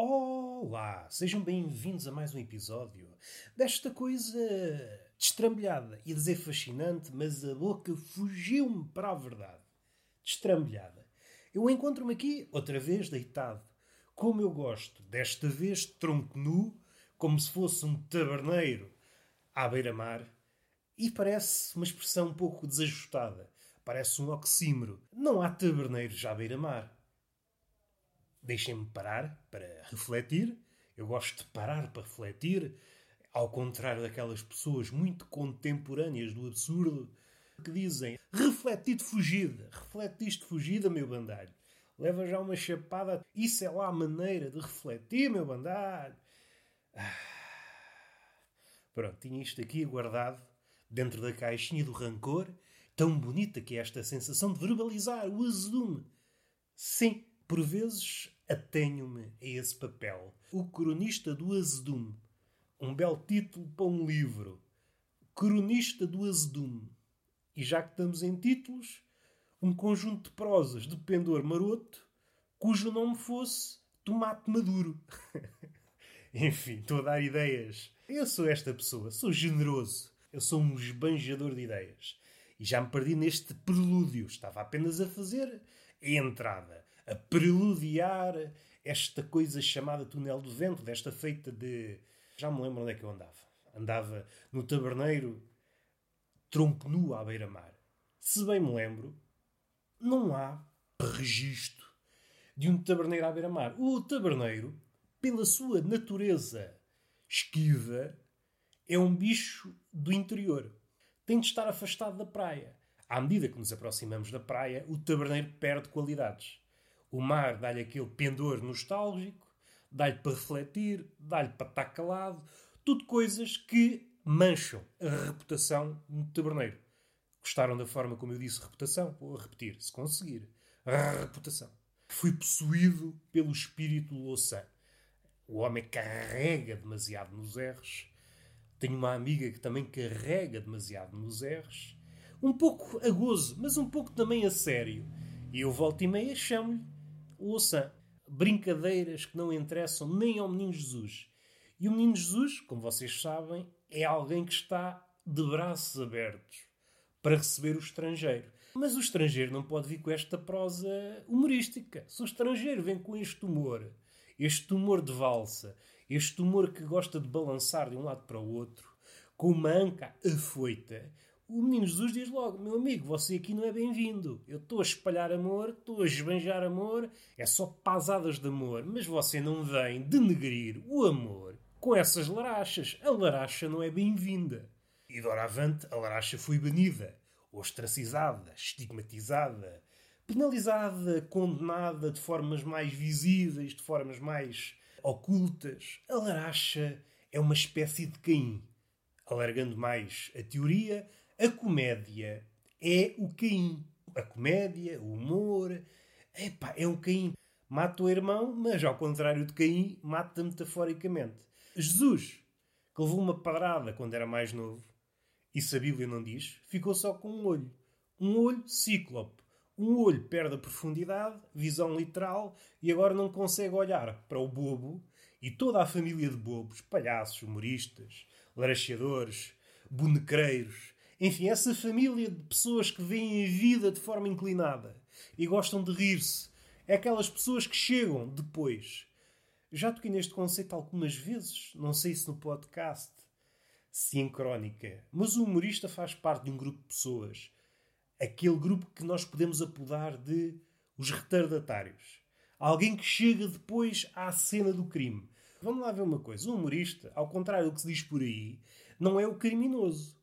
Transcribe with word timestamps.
Olá, 0.00 1.08
sejam 1.10 1.42
bem-vindos 1.42 2.06
a 2.06 2.12
mais 2.12 2.32
um 2.32 2.38
episódio 2.38 3.12
desta 3.56 3.90
coisa 3.90 4.38
destrambelhada. 5.18 6.00
Ia 6.06 6.14
dizer 6.14 6.36
fascinante, 6.36 7.10
mas 7.12 7.44
a 7.44 7.52
boca 7.52 7.96
fugiu-me 7.96 8.88
para 8.90 9.10
a 9.10 9.14
verdade. 9.16 9.60
Destrambelhada. 10.22 11.04
Eu 11.52 11.68
encontro-me 11.68 12.14
aqui, 12.14 12.48
outra 12.52 12.78
vez, 12.78 13.08
deitado. 13.08 13.60
Como 14.14 14.40
eu 14.40 14.52
gosto, 14.52 15.02
desta 15.02 15.48
vez 15.48 15.84
tronco 15.84 16.38
nu, 16.38 16.80
como 17.16 17.36
se 17.36 17.50
fosse 17.50 17.84
um 17.84 18.00
taberneiro 18.04 18.94
à 19.52 19.66
beira-mar. 19.66 20.32
E 20.96 21.10
parece 21.10 21.74
uma 21.74 21.84
expressão 21.84 22.28
um 22.28 22.34
pouco 22.34 22.68
desajustada. 22.68 23.50
Parece 23.84 24.22
um 24.22 24.30
oxímoro. 24.30 25.02
Não 25.12 25.42
há 25.42 25.50
taberneiros 25.50 26.24
à 26.24 26.32
beira-mar. 26.36 26.96
Deixem-me 28.48 28.86
parar 28.86 29.38
para 29.50 29.82
refletir. 29.90 30.58
Eu 30.96 31.06
gosto 31.06 31.44
de 31.44 31.50
parar 31.50 31.92
para 31.92 32.00
refletir, 32.00 32.74
ao 33.30 33.50
contrário 33.50 34.00
daquelas 34.00 34.42
pessoas 34.42 34.90
muito 34.90 35.26
contemporâneas 35.26 36.32
do 36.32 36.46
absurdo 36.46 37.14
que 37.62 37.70
dizem 37.70 38.18
refleti 38.32 38.94
de 38.94 39.04
fugida, 39.04 39.68
refletiste 39.70 40.46
fugida, 40.46 40.88
meu 40.88 41.06
bandalho. 41.06 41.52
Leva 41.98 42.26
já 42.26 42.40
uma 42.40 42.56
chapada. 42.56 43.20
Isso 43.34 43.66
é 43.66 43.68
lá 43.68 43.88
a 43.88 43.92
maneira 43.92 44.50
de 44.50 44.58
refletir, 44.58 45.28
meu 45.28 45.44
bandalho. 45.44 46.16
Ah. 46.96 47.16
Pronto, 48.94 49.18
tinha 49.20 49.42
isto 49.42 49.60
aqui 49.60 49.84
guardado 49.84 50.42
dentro 50.88 51.20
da 51.20 51.34
caixinha 51.34 51.84
do 51.84 51.92
rancor. 51.92 52.48
Tão 52.96 53.20
bonita 53.20 53.60
que 53.60 53.76
é 53.76 53.80
esta 53.80 54.02
sensação 54.02 54.54
de 54.54 54.58
verbalizar 54.58 55.28
o 55.28 55.44
azedume. 55.44 56.06
Sim, 56.74 57.26
por 57.46 57.60
vezes 57.60 58.30
atenho-me 58.48 59.26
a 59.42 59.46
esse 59.46 59.76
papel. 59.76 60.34
O 60.50 60.64
cronista 60.64 61.34
do 61.34 61.52
azedume. 61.52 62.14
Um 62.80 62.94
belo 62.94 63.22
título 63.26 63.68
para 63.76 63.84
um 63.84 64.06
livro. 64.06 64.60
Cronista 65.34 66.06
do 66.06 66.24
azedume. 66.24 66.88
E 67.54 67.62
já 67.62 67.82
que 67.82 67.90
estamos 67.90 68.22
em 68.22 68.34
títulos, 68.36 69.02
um 69.60 69.74
conjunto 69.74 70.30
de 70.30 70.36
prosas 70.36 70.84
de 70.84 70.96
pendor 70.96 71.42
maroto, 71.42 72.06
cujo 72.58 72.90
nome 72.90 73.16
fosse 73.16 73.78
Tomate 74.04 74.48
Maduro. 74.48 74.98
Enfim, 76.32 76.78
estou 76.78 77.00
a 77.00 77.02
dar 77.02 77.22
ideias. 77.22 77.92
Eu 78.08 78.26
sou 78.26 78.48
esta 78.48 78.72
pessoa, 78.72 79.10
sou 79.10 79.32
generoso. 79.32 80.10
Eu 80.32 80.40
sou 80.40 80.60
um 80.60 80.74
esbanjador 80.74 81.54
de 81.54 81.62
ideias. 81.62 82.18
E 82.58 82.64
já 82.64 82.80
me 82.80 82.88
perdi 82.88 83.14
neste 83.14 83.54
prelúdio. 83.54 84.26
Estava 84.26 84.60
apenas 84.60 85.00
a 85.00 85.08
fazer 85.08 85.60
a 86.02 86.08
entrada 86.08 86.87
a 87.10 87.14
preludiar 87.14 88.34
esta 88.84 89.22
coisa 89.22 89.60
chamada 89.60 90.04
túnel 90.04 90.40
do 90.40 90.50
vento, 90.50 90.82
desta 90.82 91.10
feita 91.10 91.50
de. 91.50 92.00
Já 92.36 92.50
me 92.50 92.60
lembro 92.62 92.82
onde 92.82 92.92
é 92.92 92.94
que 92.94 93.02
eu 93.02 93.10
andava. 93.10 93.48
Andava 93.74 94.26
no 94.52 94.62
taberneiro, 94.62 95.42
tronco 96.50 96.88
nu 96.88 97.14
à 97.14 97.24
beira-mar. 97.24 97.74
Se 98.20 98.44
bem 98.44 98.60
me 98.60 98.74
lembro, 98.74 99.16
não 100.00 100.34
há 100.34 100.64
registro 101.00 101.86
de 102.56 102.68
um 102.68 102.82
taberneiro 102.82 103.26
à 103.26 103.32
beira-mar. 103.32 103.74
O 103.78 104.00
taberneiro, 104.00 104.80
pela 105.20 105.44
sua 105.44 105.80
natureza 105.80 106.76
esquiva, 107.28 108.18
é 108.88 108.98
um 108.98 109.14
bicho 109.14 109.74
do 109.92 110.12
interior. 110.12 110.72
Tem 111.26 111.38
de 111.38 111.46
estar 111.46 111.68
afastado 111.68 112.16
da 112.16 112.26
praia. 112.26 112.74
À 113.08 113.20
medida 113.20 113.48
que 113.48 113.58
nos 113.58 113.72
aproximamos 113.72 114.30
da 114.30 114.40
praia, 114.40 114.84
o 114.88 114.98
taberneiro 114.98 115.52
perde 115.54 115.88
qualidades. 115.88 116.60
O 117.10 117.20
mar 117.20 117.58
dá-lhe 117.58 117.80
aquele 117.80 118.06
pendor 118.06 118.62
nostálgico, 118.62 119.46
dá-lhe 119.90 120.16
para 120.16 120.32
refletir, 120.32 121.06
dá-lhe 121.18 121.48
para 121.50 121.68
estar 121.68 121.86
calado. 121.86 122.42
Tudo 122.84 123.04
coisas 123.06 123.56
que 123.56 124.10
mancham 124.24 124.82
a 125.00 125.26
reputação 125.26 126.02
do 126.08 126.24
taberneiro. 126.32 126.78
Gostaram 127.42 127.76
da 127.78 127.86
forma 127.86 128.16
como 128.16 128.32
eu 128.32 128.38
disse 128.38 128.60
reputação? 128.60 129.16
Vou 129.18 129.36
repetir, 129.36 129.80
se 129.80 129.90
conseguir. 129.90 130.48
A 130.84 131.12
reputação. 131.20 131.70
Fui 132.08 132.32
possuído 132.32 133.18
pelo 133.32 133.50
espírito 133.50 134.14
louçã. 134.14 134.62
O 135.46 135.58
homem 135.58 135.88
carrega 135.88 136.76
demasiado 136.76 137.34
nos 137.34 137.56
erros. 137.56 138.10
Tenho 138.78 138.96
uma 138.96 139.14
amiga 139.14 139.50
que 139.50 139.58
também 139.58 139.84
carrega 139.84 140.60
demasiado 140.60 141.16
nos 141.16 141.42
erros. 141.42 141.96
Um 142.42 142.52
pouco 142.52 142.98
a 143.04 143.10
gozo, 143.10 143.56
mas 143.58 143.76
um 143.78 143.88
pouco 143.88 144.12
também 144.12 144.44
a 144.44 144.50
sério. 144.50 145.06
E 145.52 145.62
eu 145.62 145.72
volto 145.72 146.02
e 146.02 146.06
meia 146.06 146.36
chamo-lhe 146.36 146.97
ouça 147.38 147.94
brincadeiras 148.26 149.24
que 149.24 149.36
não 149.36 149.52
interessam 149.52 150.12
nem 150.12 150.38
ao 150.38 150.48
Menino 150.48 150.72
Jesus. 150.72 151.30
E 151.80 151.88
o 151.88 151.92
Menino 151.92 152.16
Jesus, 152.16 152.60
como 152.60 152.82
vocês 152.82 153.20
sabem, 153.20 153.66
é 153.90 154.04
alguém 154.04 154.44
que 154.44 154.52
está 154.52 155.04
de 155.26 155.42
braços 155.42 156.00
abertos 156.00 156.66
para 157.22 157.36
receber 157.36 157.76
o 157.76 157.80
estrangeiro. 157.80 158.50
Mas 158.74 158.94
o 158.96 159.00
estrangeiro 159.00 159.52
não 159.52 159.62
pode 159.62 159.88
vir 159.88 160.00
com 160.00 160.10
esta 160.10 160.36
prosa 160.36 160.88
humorística. 161.26 162.04
Se 162.08 162.22
o 162.22 162.24
estrangeiro 162.24 162.82
vem 162.82 162.98
com 162.98 163.16
este 163.16 163.44
humor, 163.44 163.90
este 164.38 164.72
humor 164.74 165.02
de 165.02 165.12
valsa, 165.12 165.76
este 166.08 166.40
humor 166.40 166.72
que 166.72 166.82
gosta 166.82 167.20
de 167.20 167.28
balançar 167.28 167.90
de 167.90 167.96
um 167.96 168.02
lado 168.02 168.24
para 168.24 168.38
o 168.38 168.54
outro, 168.54 168.88
com 169.36 169.50
uma 169.50 169.70
anca 169.70 170.14
afoita, 170.24 171.12
o 171.48 171.62
menino 171.62 171.86
Jesus 171.86 172.12
diz 172.12 172.30
logo: 172.30 172.58
Meu 172.58 172.76
amigo, 172.76 173.06
você 173.06 173.36
aqui 173.36 173.54
não 173.54 173.64
é 173.64 173.72
bem-vindo. 173.72 174.42
Eu 174.46 174.58
estou 174.58 174.80
a 174.80 174.82
espalhar 174.82 175.32
amor, 175.32 175.70
estou 175.70 176.02
a 176.02 176.06
esbanjar 176.06 176.62
amor, 176.62 177.10
é 177.36 177.46
só 177.46 177.66
pasadas 177.66 178.38
de 178.38 178.46
amor, 178.46 178.84
mas 178.84 179.06
você 179.06 179.40
não 179.40 179.64
vem 179.64 180.02
denegrir 180.02 180.82
o 180.86 181.06
amor 181.06 181.58
com 181.80 181.96
essas 181.96 182.28
larachas. 182.28 182.98
A 183.02 183.10
laracha 183.10 183.68
não 183.68 183.82
é 183.82 183.90
bem-vinda. 183.90 184.70
E 185.08 185.22
doravante 185.22 185.86
a 185.90 185.96
laracha 185.96 186.36
foi 186.36 186.58
banida, 186.58 187.18
ostracizada, 187.50 188.52
estigmatizada, 188.54 189.82
penalizada, 190.26 191.22
condenada 191.22 192.10
de 192.10 192.20
formas 192.20 192.62
mais 192.62 192.92
visíveis, 192.92 193.72
de 193.72 193.82
formas 193.82 194.18
mais 194.18 194.74
ocultas. 195.02 196.00
A 196.10 196.16
laracha 196.16 197.02
é 197.32 197.40
uma 197.40 197.54
espécie 197.54 198.04
de 198.04 198.18
Caim. 198.18 198.62
Alargando 199.26 199.76
mais 199.76 200.30
a 200.38 200.42
teoria, 200.42 201.08
a 201.38 201.48
comédia 201.48 202.44
é 202.80 203.14
o 203.16 203.32
Caim. 203.32 203.84
A 204.14 204.22
comédia, 204.22 205.00
o 205.00 205.12
humor, 205.12 205.80
epá, 206.34 206.74
é 206.76 206.86
um 206.86 206.96
Caim. 206.96 207.32
Mata 207.68 208.02
o 208.02 208.10
irmão, 208.10 208.52
mas 208.52 208.82
ao 208.82 208.98
contrário 208.98 209.46
de 209.46 209.52
Caim, 209.52 209.98
mata 210.02 210.42
metaforicamente. 210.42 211.36
Jesus, 211.76 212.40
que 212.94 213.02
levou 213.02 213.20
uma 213.20 213.40
parada 213.40 213.92
quando 213.92 214.14
era 214.14 214.26
mais 214.26 214.52
novo, 214.52 214.84
isso 215.54 215.76
a 215.76 215.78
Bíblia 215.78 216.08
não 216.08 216.22
diz, 216.22 216.60
ficou 216.66 216.94
só 216.94 217.14
com 217.14 217.30
um 217.30 217.46
olho. 217.46 217.70
Um 218.18 218.36
olho 218.38 218.68
cíclope. 218.68 219.42
Um 219.76 219.96
olho 219.96 220.24
perde 220.24 220.56
a 220.56 220.58
profundidade, 220.58 221.40
visão 221.54 221.96
literal, 221.96 222.56
e 222.82 222.90
agora 222.90 223.14
não 223.14 223.30
consegue 223.30 223.76
olhar 223.76 224.24
para 224.28 224.40
o 224.40 224.48
bobo 224.48 225.00
e 225.40 225.52
toda 225.52 225.80
a 225.80 225.86
família 225.86 226.28
de 226.28 226.36
bobos, 226.36 226.80
palhaços, 226.80 227.42
humoristas, 227.42 228.26
laracheadores, 228.56 229.54
bonecreiros, 229.88 230.97
enfim, 231.20 231.48
essa 231.48 231.74
família 231.74 232.30
de 232.30 232.42
pessoas 232.44 232.90
que 232.90 233.02
veem 233.02 233.44
a 233.44 233.48
vida 233.48 233.90
de 233.90 233.98
forma 233.98 234.28
inclinada 234.28 234.96
e 235.36 235.46
gostam 235.46 235.82
de 235.82 235.92
rir-se. 235.92 236.48
É 236.86 236.94
aquelas 236.94 237.28
pessoas 237.28 237.66
que 237.66 237.74
chegam 237.74 238.28
depois. 238.28 239.06
Já 239.72 239.92
toquei 239.92 240.10
neste 240.10 240.32
conceito 240.32 240.74
algumas 240.74 241.14
vezes, 241.14 241.72
não 241.74 241.92
sei 241.92 242.14
se 242.14 242.26
no 242.28 242.36
podcast, 242.36 243.12
se 243.90 244.18
em 244.18 244.28
crónica, 244.28 245.04
mas 245.12 245.36
o 245.36 245.44
humorista 245.44 245.88
faz 245.88 246.14
parte 246.14 246.44
de 246.44 246.50
um 246.50 246.56
grupo 246.56 246.78
de 246.78 246.84
pessoas. 246.84 247.50
Aquele 248.20 248.56
grupo 248.56 248.86
que 248.94 249.02
nós 249.04 249.24
podemos 249.24 249.60
apodar 249.60 250.16
de 250.16 250.54
os 250.96 251.10
retardatários. 251.10 252.20
Alguém 252.58 252.96
que 252.96 253.04
chega 253.04 253.46
depois 253.46 254.10
à 254.14 254.32
cena 254.32 254.72
do 254.72 254.86
crime. 254.86 255.28
Vamos 255.60 255.80
lá 255.82 255.92
ver 255.92 256.02
uma 256.02 256.18
coisa: 256.18 256.50
o 256.50 256.54
humorista, 256.54 257.12
ao 257.14 257.28
contrário 257.28 257.68
do 257.68 257.74
que 257.74 257.80
se 257.80 257.88
diz 257.88 258.02
por 258.02 258.20
aí, 258.20 258.58
não 258.98 259.18
é 259.18 259.26
o 259.26 259.36
criminoso. 259.36 260.17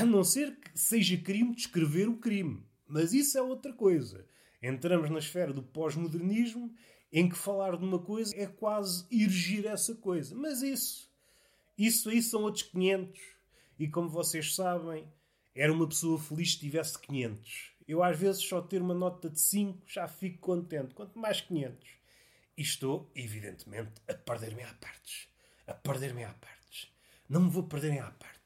A 0.00 0.04
não 0.04 0.22
ser 0.22 0.54
que 0.54 0.78
seja 0.78 1.16
crime 1.16 1.56
descrever 1.56 2.08
o 2.08 2.18
crime. 2.18 2.64
Mas 2.86 3.12
isso 3.12 3.36
é 3.36 3.42
outra 3.42 3.72
coisa. 3.72 4.24
Entramos 4.62 5.10
na 5.10 5.18
esfera 5.18 5.52
do 5.52 5.60
pós-modernismo, 5.60 6.72
em 7.12 7.28
que 7.28 7.36
falar 7.36 7.76
de 7.76 7.84
uma 7.84 7.98
coisa 7.98 8.32
é 8.36 8.46
quase 8.46 9.04
erigir 9.10 9.66
essa 9.66 9.96
coisa. 9.96 10.36
Mas 10.36 10.62
isso, 10.62 11.10
isso 11.76 12.10
aí 12.10 12.22
são 12.22 12.42
outros 12.42 12.62
500. 12.62 13.20
E 13.76 13.88
como 13.88 14.08
vocês 14.08 14.54
sabem, 14.54 15.04
era 15.52 15.72
uma 15.72 15.88
pessoa 15.88 16.16
feliz 16.16 16.52
se 16.52 16.60
tivesse 16.60 16.96
500. 17.00 17.72
Eu 17.88 18.00
às 18.00 18.16
vezes 18.16 18.42
só 18.42 18.60
ter 18.60 18.80
uma 18.80 18.94
nota 18.94 19.28
de 19.28 19.40
5 19.40 19.82
já 19.84 20.06
fico 20.06 20.38
contente. 20.38 20.94
Quanto 20.94 21.18
mais 21.18 21.40
500. 21.40 21.76
E 22.56 22.62
estou, 22.62 23.10
evidentemente, 23.16 23.94
a 24.06 24.14
perder-me 24.14 24.62
à 24.62 24.72
partes. 24.74 25.26
A 25.66 25.74
perder-me 25.74 26.22
à 26.22 26.32
partes. 26.34 26.88
Não 27.28 27.40
me 27.40 27.50
vou 27.50 27.64
perder 27.64 27.94
em 27.94 27.98
à 27.98 28.12
partes 28.12 28.38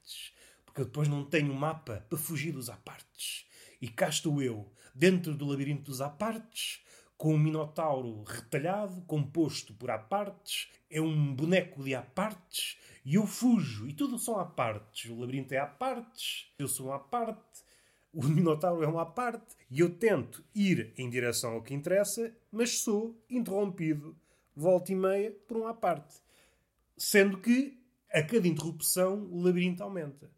porque 0.72 0.84
depois 0.84 1.06
não 1.06 1.22
tenho 1.22 1.52
mapa 1.54 2.04
para 2.08 2.18
fugir 2.18 2.50
dos 2.50 2.70
apartes. 2.70 3.46
E 3.80 3.88
cá 3.88 4.08
estou 4.08 4.42
eu, 4.42 4.72
dentro 4.94 5.34
do 5.34 5.44
labirinto 5.44 5.82
dos 5.82 6.00
apartes, 6.00 6.82
com 7.18 7.34
um 7.34 7.38
minotauro 7.38 8.22
retalhado, 8.22 9.02
composto 9.02 9.74
por 9.74 9.90
apartes, 9.90 10.70
é 10.90 10.98
um 10.98 11.34
boneco 11.34 11.84
de 11.84 11.94
apartes, 11.94 12.78
e 13.04 13.16
eu 13.16 13.26
fujo, 13.26 13.86
e 13.86 13.92
tudo 13.92 14.18
são 14.18 14.38
apartes. 14.38 15.10
O 15.10 15.20
labirinto 15.20 15.52
é 15.52 15.58
apartes, 15.58 16.50
eu 16.58 16.66
sou 16.66 16.88
um 16.88 16.92
aparte, 16.92 17.62
o 18.10 18.24
minotauro 18.24 18.82
é 18.82 18.86
uma 18.86 19.04
parte, 19.04 19.54
e 19.70 19.80
eu 19.80 19.90
tento 19.90 20.42
ir 20.54 20.94
em 20.96 21.10
direção 21.10 21.52
ao 21.52 21.62
que 21.62 21.74
interessa, 21.74 22.34
mas 22.50 22.78
sou 22.78 23.22
interrompido, 23.28 24.16
volta 24.56 24.90
e 24.90 24.94
meia, 24.94 25.32
por 25.46 25.58
uma 25.58 25.74
parte. 25.74 26.16
Sendo 26.96 27.38
que, 27.38 27.78
a 28.10 28.22
cada 28.22 28.48
interrupção, 28.48 29.28
o 29.30 29.42
labirinto 29.42 29.82
aumenta. 29.82 30.30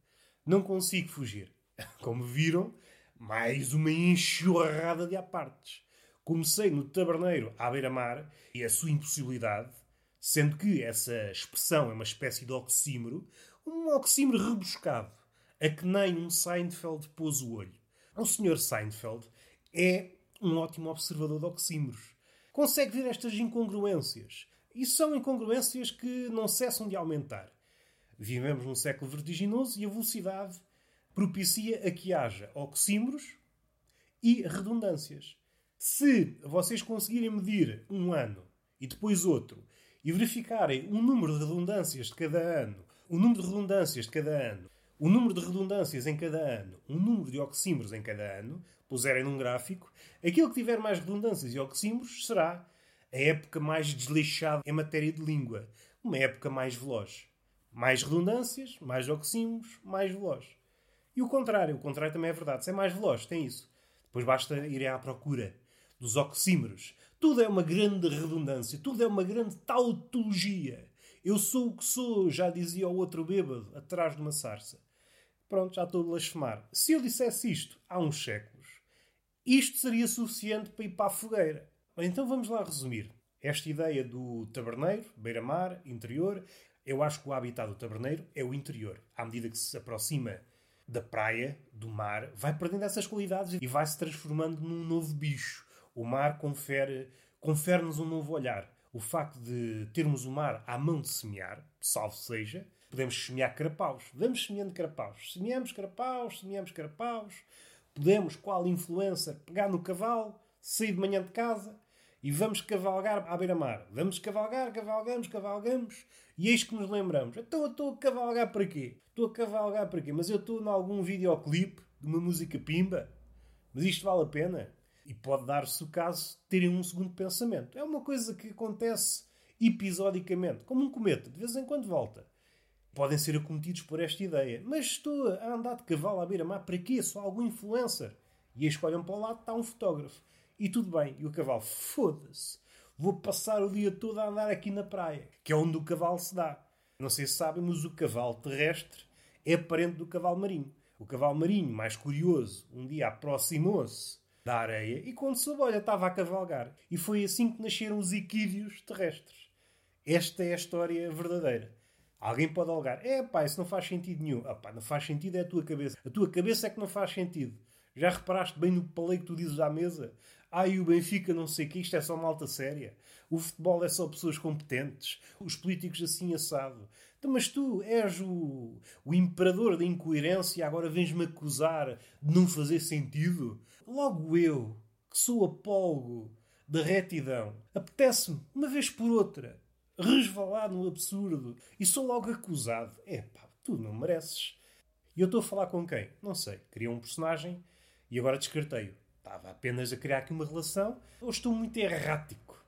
Não 0.46 0.62
consigo 0.62 1.08
fugir. 1.08 1.50
Como 2.02 2.22
viram, 2.22 2.74
mais 3.18 3.72
uma 3.72 3.90
enxurrada 3.90 5.06
de 5.06 5.16
apartes. 5.16 5.82
Comecei 6.22 6.70
no 6.70 6.84
taberneiro 6.84 7.54
à 7.58 7.70
beira-mar 7.70 8.30
e 8.54 8.62
a 8.62 8.68
sua 8.68 8.90
impossibilidade, 8.90 9.72
sendo 10.20 10.58
que 10.58 10.82
essa 10.82 11.30
expressão 11.30 11.90
é 11.90 11.94
uma 11.94 12.04
espécie 12.04 12.44
de 12.44 12.52
oxímoro, 12.52 13.26
um 13.66 13.88
oxímoro 13.94 14.50
rebuscado, 14.50 15.10
a 15.58 15.68
que 15.70 15.86
nem 15.86 16.18
um 16.18 16.28
Seinfeld 16.28 17.08
pôs 17.10 17.40
o 17.40 17.52
olho. 17.54 17.78
O 18.14 18.26
Sr. 18.26 18.58
Seinfeld 18.58 19.26
é 19.72 20.10
um 20.42 20.58
ótimo 20.58 20.90
observador 20.90 21.38
de 21.38 21.46
oxímoros. 21.46 22.14
Consegue 22.52 22.92
ver 22.92 23.08
estas 23.08 23.32
incongruências. 23.32 24.46
E 24.74 24.84
são 24.84 25.14
incongruências 25.14 25.90
que 25.90 26.28
não 26.28 26.46
cessam 26.46 26.86
de 26.86 26.96
aumentar. 26.96 27.53
Vivemos 28.18 28.64
num 28.64 28.74
século 28.74 29.10
vertiginoso 29.10 29.80
e 29.80 29.84
a 29.84 29.88
velocidade 29.88 30.60
propicia 31.14 31.86
a 31.86 31.90
que 31.90 32.12
haja 32.12 32.50
oxímoros 32.54 33.36
e 34.22 34.42
redundâncias. 34.42 35.36
Se 35.78 36.38
vocês 36.42 36.82
conseguirem 36.82 37.30
medir 37.30 37.84
um 37.90 38.12
ano 38.12 38.42
e 38.80 38.86
depois 38.86 39.24
outro 39.24 39.64
e 40.02 40.12
verificarem 40.12 40.88
o 40.88 41.00
número 41.00 41.38
de 41.38 41.44
redundâncias 41.44 42.08
de 42.08 42.14
cada 42.14 42.38
ano, 42.38 42.84
o 43.08 43.18
número 43.18 43.42
de 43.42 43.48
redundâncias 43.48 44.06
de 44.06 44.10
cada 44.10 44.30
ano, 44.30 44.70
o 44.98 45.08
número 45.08 45.34
de 45.34 45.40
redundâncias 45.40 46.06
em 46.06 46.16
cada 46.16 46.38
ano, 46.38 46.80
o 46.88 46.94
número 46.94 47.30
de 47.30 47.38
oxímoros 47.38 47.92
em 47.92 48.02
cada 48.02 48.38
ano, 48.38 48.64
puserem 48.88 49.24
num 49.24 49.38
gráfico, 49.38 49.92
aquilo 50.24 50.48
que 50.48 50.54
tiver 50.54 50.78
mais 50.78 50.98
redundâncias 50.98 51.52
e 51.54 51.58
oxímoros 51.58 52.26
será 52.26 52.66
a 53.12 53.16
época 53.16 53.60
mais 53.60 53.92
desleixada 53.92 54.62
em 54.66 54.72
matéria 54.72 55.12
de 55.12 55.22
língua, 55.22 55.68
uma 56.02 56.18
época 56.18 56.50
mais 56.50 56.74
veloz. 56.74 57.26
Mais 57.74 58.02
redundâncias, 58.02 58.78
mais 58.80 59.08
oxímoros, 59.08 59.80
mais 59.84 60.12
veloz. 60.12 60.46
E 61.14 61.20
o 61.20 61.28
contrário, 61.28 61.76
o 61.76 61.80
contrário 61.80 62.12
também 62.12 62.30
é 62.30 62.32
verdade. 62.32 62.64
Se 62.64 62.70
é 62.70 62.72
mais 62.72 62.92
veloz, 62.92 63.26
tem 63.26 63.44
isso. 63.44 63.70
Depois 64.06 64.24
basta 64.24 64.66
ir 64.66 64.86
à 64.86 64.98
procura 64.98 65.54
dos 66.00 66.16
oxímeros. 66.16 66.96
Tudo 67.18 67.42
é 67.42 67.48
uma 67.48 67.62
grande 67.62 68.08
redundância, 68.08 68.78
tudo 68.78 69.02
é 69.02 69.06
uma 69.06 69.24
grande 69.24 69.56
tautologia. 69.56 70.88
Eu 71.24 71.38
sou 71.38 71.68
o 71.68 71.76
que 71.76 71.84
sou, 71.84 72.30
já 72.30 72.50
dizia 72.50 72.88
o 72.88 72.96
outro 72.96 73.24
bêbado, 73.24 73.72
atrás 73.74 74.14
de 74.14 74.22
uma 74.22 74.30
sarça. 74.30 74.78
Pronto, 75.48 75.74
já 75.74 75.84
estou 75.84 76.02
a 76.02 76.04
blasfemar. 76.04 76.68
Se 76.72 76.92
eu 76.92 77.00
dissesse 77.00 77.50
isto 77.50 77.78
há 77.88 77.98
uns 77.98 78.22
séculos, 78.22 78.66
isto 79.44 79.78
seria 79.78 80.06
suficiente 80.06 80.70
para 80.70 80.84
ir 80.84 80.90
para 80.90 81.06
a 81.06 81.10
fogueira. 81.10 81.70
Então 81.98 82.26
vamos 82.26 82.48
lá 82.48 82.62
resumir. 82.62 83.12
Esta 83.40 83.68
ideia 83.68 84.02
do 84.02 84.46
taberneiro, 84.52 85.04
beira-mar, 85.16 85.80
interior, 85.84 86.44
eu 86.84 87.02
acho 87.02 87.22
que 87.22 87.28
o 87.28 87.32
habitat 87.32 87.68
do 87.68 87.74
taberneiro 87.74 88.26
é 88.34 88.44
o 88.44 88.52
interior. 88.52 89.00
À 89.16 89.24
medida 89.24 89.48
que 89.48 89.56
se 89.56 89.76
aproxima 89.76 90.40
da 90.86 91.00
praia, 91.00 91.58
do 91.72 91.88
mar, 91.88 92.30
vai 92.34 92.56
perdendo 92.56 92.84
essas 92.84 93.06
qualidades 93.06 93.58
e 93.60 93.66
vai 93.66 93.86
se 93.86 93.98
transformando 93.98 94.60
num 94.60 94.84
novo 94.84 95.14
bicho. 95.14 95.66
O 95.94 96.04
mar 96.04 96.38
confere, 96.38 97.10
confere-nos 97.40 97.98
um 97.98 98.04
novo 98.04 98.34
olhar. 98.34 98.70
O 98.92 99.00
facto 99.00 99.40
de 99.40 99.88
termos 99.92 100.24
o 100.24 100.30
mar 100.30 100.62
à 100.66 100.78
mão 100.78 101.00
de 101.00 101.08
semear, 101.08 101.66
salvo 101.80 102.14
seja, 102.14 102.66
podemos 102.90 103.26
semear 103.26 103.54
carapaus. 103.54 104.04
Vamos 104.12 104.44
semeando 104.44 104.72
carapaus. 104.72 105.32
Semeamos 105.32 105.72
carapaus, 105.72 106.40
semeamos 106.40 106.70
carapaus. 106.70 107.34
Podemos, 107.92 108.36
qual 108.36 108.66
influencer, 108.66 109.36
pegar 109.46 109.68
no 109.68 109.82
cavalo, 109.82 110.34
sair 110.60 110.92
de 110.92 110.98
manhã 110.98 111.22
de 111.22 111.30
casa 111.30 111.76
e 112.24 112.30
vamos 112.30 112.62
cavalgar 112.62 113.30
à 113.30 113.36
beira-mar. 113.36 113.86
Vamos 113.92 114.18
cavalgar, 114.18 114.72
cavalgamos, 114.72 115.28
cavalgamos. 115.28 116.06
E 116.38 116.48
eis 116.48 116.64
que 116.64 116.74
nos 116.74 116.88
lembramos. 116.88 117.36
Então 117.36 117.60
eu 117.60 117.70
estou 117.70 117.92
a 117.92 117.96
cavalgar 117.98 118.50
para 118.50 118.66
quê? 118.66 118.96
Estou 119.10 119.26
a 119.26 119.30
cavalgar 119.30 119.90
para 119.90 120.00
quê? 120.00 120.10
Mas 120.10 120.30
eu 120.30 120.36
estou 120.36 120.58
em 120.58 120.66
algum 120.66 121.02
videoclipe 121.02 121.82
de 122.00 122.06
uma 122.06 122.18
música 122.18 122.58
pimba? 122.58 123.12
Mas 123.74 123.84
isto 123.84 124.06
vale 124.06 124.22
a 124.22 124.26
pena? 124.26 124.74
E 125.04 125.12
pode 125.12 125.44
dar-se 125.44 125.84
o 125.84 125.88
caso 125.88 126.38
de 126.38 126.48
terem 126.48 126.70
um 126.70 126.82
segundo 126.82 127.10
pensamento. 127.10 127.76
É 127.76 127.84
uma 127.84 128.00
coisa 128.00 128.34
que 128.34 128.48
acontece 128.48 129.24
episodicamente, 129.60 130.64
como 130.64 130.82
um 130.82 130.90
cometa, 130.90 131.28
de 131.28 131.38
vez 131.38 131.54
em 131.56 131.66
quando 131.66 131.86
volta. 131.86 132.26
Podem 132.94 133.18
ser 133.18 133.36
acometidos 133.36 133.82
por 133.82 134.00
esta 134.00 134.24
ideia. 134.24 134.62
Mas 134.64 134.86
estou 134.86 135.28
a 135.28 135.54
andar 135.54 135.74
de 135.74 135.82
cavalo 135.82 136.22
à 136.22 136.26
beira-mar 136.26 136.64
para 136.64 136.78
quê? 136.78 137.02
Sou 137.02 137.20
algum 137.20 137.42
influencer. 137.42 138.16
E 138.56 138.66
que 138.66 138.86
olham 138.86 139.04
para 139.04 139.14
o 139.14 139.20
lado, 139.20 139.40
está 139.40 139.52
um 139.52 139.62
fotógrafo. 139.62 140.22
E 140.58 140.68
tudo 140.68 140.90
bem. 140.96 141.16
E 141.18 141.26
o 141.26 141.30
cavalo, 141.30 141.60
foda-se. 141.60 142.58
Vou 142.96 143.14
passar 143.20 143.62
o 143.62 143.70
dia 143.70 143.90
todo 143.90 144.20
a 144.20 144.28
andar 144.28 144.50
aqui 144.50 144.70
na 144.70 144.84
praia, 144.84 145.28
que 145.42 145.52
é 145.52 145.56
onde 145.56 145.76
o 145.76 145.82
cavalo 145.82 146.18
se 146.18 146.34
dá. 146.34 146.64
Não 146.98 147.10
sei 147.10 147.26
se 147.26 147.34
sabem, 147.34 147.62
mas 147.62 147.84
o 147.84 147.90
cavalo 147.90 148.34
terrestre 148.34 149.02
é 149.44 149.56
parente 149.56 149.96
do 149.96 150.06
cavalo 150.06 150.38
marinho. 150.38 150.72
O 150.96 151.04
cavalo 151.04 151.34
marinho, 151.34 151.72
mais 151.72 151.96
curioso, 151.96 152.66
um 152.72 152.86
dia 152.86 153.08
aproximou-se 153.08 154.18
da 154.44 154.58
areia 154.58 155.02
e 155.04 155.12
quando 155.12 155.36
soube, 155.36 155.62
olha, 155.62 155.78
estava 155.78 156.06
a 156.06 156.10
cavalgar. 156.10 156.72
E 156.90 156.96
foi 156.96 157.24
assim 157.24 157.50
que 157.50 157.60
nasceram 157.60 157.98
os 157.98 158.12
equídeos 158.12 158.80
terrestres. 158.82 159.50
Esta 160.06 160.44
é 160.44 160.52
a 160.52 160.56
história 160.56 161.10
verdadeira. 161.10 161.74
Alguém 162.20 162.48
pode 162.48 162.70
alegar, 162.70 163.04
é 163.04 163.22
pá, 163.22 163.44
isso 163.44 163.58
não 163.58 163.66
faz 163.66 163.86
sentido 163.86 164.22
nenhum. 164.22 164.42
Ah, 164.46 164.72
não 164.72 164.80
faz 164.80 165.04
sentido 165.04 165.36
é 165.36 165.40
a 165.40 165.48
tua 165.48 165.64
cabeça. 165.64 165.98
A 166.06 166.10
tua 166.10 166.30
cabeça 166.30 166.66
é 166.66 166.70
que 166.70 166.78
não 166.78 166.86
faz 166.86 167.10
sentido. 167.10 167.58
Já 167.96 168.10
reparaste 168.10 168.58
bem 168.58 168.70
no 168.70 168.82
palei 168.82 169.18
que 169.18 169.24
tu 169.24 169.36
dizes 169.36 169.60
à 169.60 169.68
mesa? 169.68 170.12
E 170.66 170.78
o 170.78 170.84
Benfica 170.84 171.34
não 171.34 171.46
sei 171.46 171.66
o 171.66 171.68
que, 171.68 171.80
isto 171.80 171.96
é 171.96 172.00
só 172.00 172.16
malta 172.16 172.46
séria. 172.46 172.96
O 173.28 173.38
futebol 173.38 173.84
é 173.84 173.88
só 173.88 174.06
pessoas 174.06 174.38
competentes. 174.38 175.20
Os 175.40 175.56
políticos 175.56 176.02
assim 176.02 176.34
assado. 176.34 176.88
Então, 177.18 177.32
mas 177.32 177.48
tu 177.48 177.82
és 177.82 178.20
o, 178.20 178.78
o 179.04 179.14
imperador 179.14 179.76
da 179.76 179.84
incoerência 179.84 180.60
e 180.60 180.62
agora 180.62 180.88
vens-me 180.88 181.24
acusar 181.24 181.98
de 182.22 182.34
não 182.34 182.46
fazer 182.46 182.80
sentido? 182.80 183.60
Logo 183.86 184.36
eu, 184.36 184.76
que 185.10 185.18
sou 185.18 185.44
apólogo 185.44 186.30
da 186.68 186.82
retidão, 186.82 187.56
apetece-me, 187.74 188.40
uma 188.54 188.68
vez 188.68 188.90
por 188.90 189.10
outra, 189.10 189.60
resvalar 189.98 190.70
no 190.70 190.86
absurdo 190.86 191.56
e 191.78 191.86
sou 191.86 192.06
logo 192.06 192.30
acusado. 192.30 193.00
É 193.06 193.22
pá, 193.22 193.48
tu 193.62 193.76
não 193.76 193.94
mereces. 193.94 194.58
E 195.16 195.20
eu 195.20 195.26
estou 195.26 195.40
a 195.40 195.42
falar 195.42 195.66
com 195.68 195.86
quem? 195.86 196.10
Não 196.22 196.34
sei. 196.34 196.60
Criei 196.70 196.88
um 196.88 197.00
personagem 197.00 197.64
e 198.10 198.18
agora 198.18 198.38
descartei-o. 198.38 199.03
Estava 199.24 199.52
apenas 199.52 199.90
a 199.90 199.96
criar 199.96 200.18
aqui 200.18 200.34
uma 200.34 200.44
relação 200.44 201.00
ou 201.18 201.30
estou 201.30 201.54
muito 201.54 201.74
errático? 201.78 202.62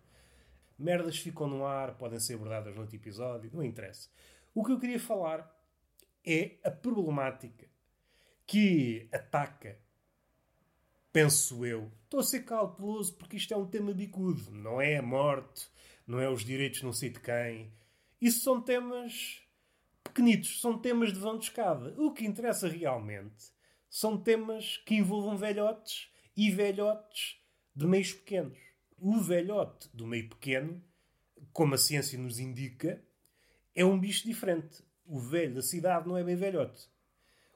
Merdas 0.78 1.18
ficam 1.18 1.46
no 1.46 1.66
ar, 1.66 1.98
podem 1.98 2.18
ser 2.18 2.32
abordadas 2.32 2.74
no 2.74 2.80
outro 2.80 2.96
episódio, 2.96 3.50
não 3.52 3.62
interessa. 3.62 4.08
O 4.54 4.64
que 4.64 4.72
eu 4.72 4.80
queria 4.80 4.98
falar 4.98 5.54
é 6.24 6.56
a 6.64 6.70
problemática 6.70 7.66
que 8.46 9.06
ataca 9.12 9.76
penso 11.12 11.66
eu. 11.66 11.92
Estou 12.04 12.20
a 12.20 12.24
ser 12.24 12.40
cauteloso 12.40 13.14
porque 13.16 13.36
isto 13.36 13.52
é 13.52 13.56
um 13.56 13.66
tema 13.66 13.92
bicudo. 13.92 14.50
Não 14.50 14.80
é 14.80 14.96
a 14.96 15.02
morte, 15.02 15.68
não 16.06 16.18
é 16.20 16.28
os 16.28 16.42
direitos 16.42 16.82
não 16.82 16.92
sei 16.92 17.10
de 17.10 17.20
quem. 17.20 17.70
Isso 18.18 18.40
são 18.40 18.62
temas 18.62 19.42
pequenitos, 20.02 20.58
são 20.62 20.78
temas 20.78 21.12
de 21.12 21.18
vão 21.18 21.36
de 21.36 21.44
escada. 21.44 21.94
O 21.98 22.14
que 22.14 22.24
interessa 22.24 22.66
realmente 22.66 23.52
são 23.90 24.16
temas 24.16 24.78
que 24.86 24.94
envolvam 24.94 25.36
velhotes 25.36 26.15
e 26.36 26.50
velhotes 26.50 27.40
de 27.74 27.86
meios 27.86 28.12
pequenos. 28.12 28.58
O 28.98 29.18
velhote 29.20 29.88
do 29.94 30.06
meio 30.06 30.28
pequeno, 30.28 30.82
como 31.52 31.74
a 31.74 31.78
ciência 31.78 32.18
nos 32.18 32.38
indica, 32.38 33.02
é 33.74 33.84
um 33.84 33.98
bicho 33.98 34.24
diferente. 34.24 34.84
O 35.06 35.18
velho 35.18 35.54
da 35.54 35.62
cidade 35.62 36.08
não 36.08 36.16
é 36.16 36.22
bem 36.22 36.36
velhote. 36.36 36.88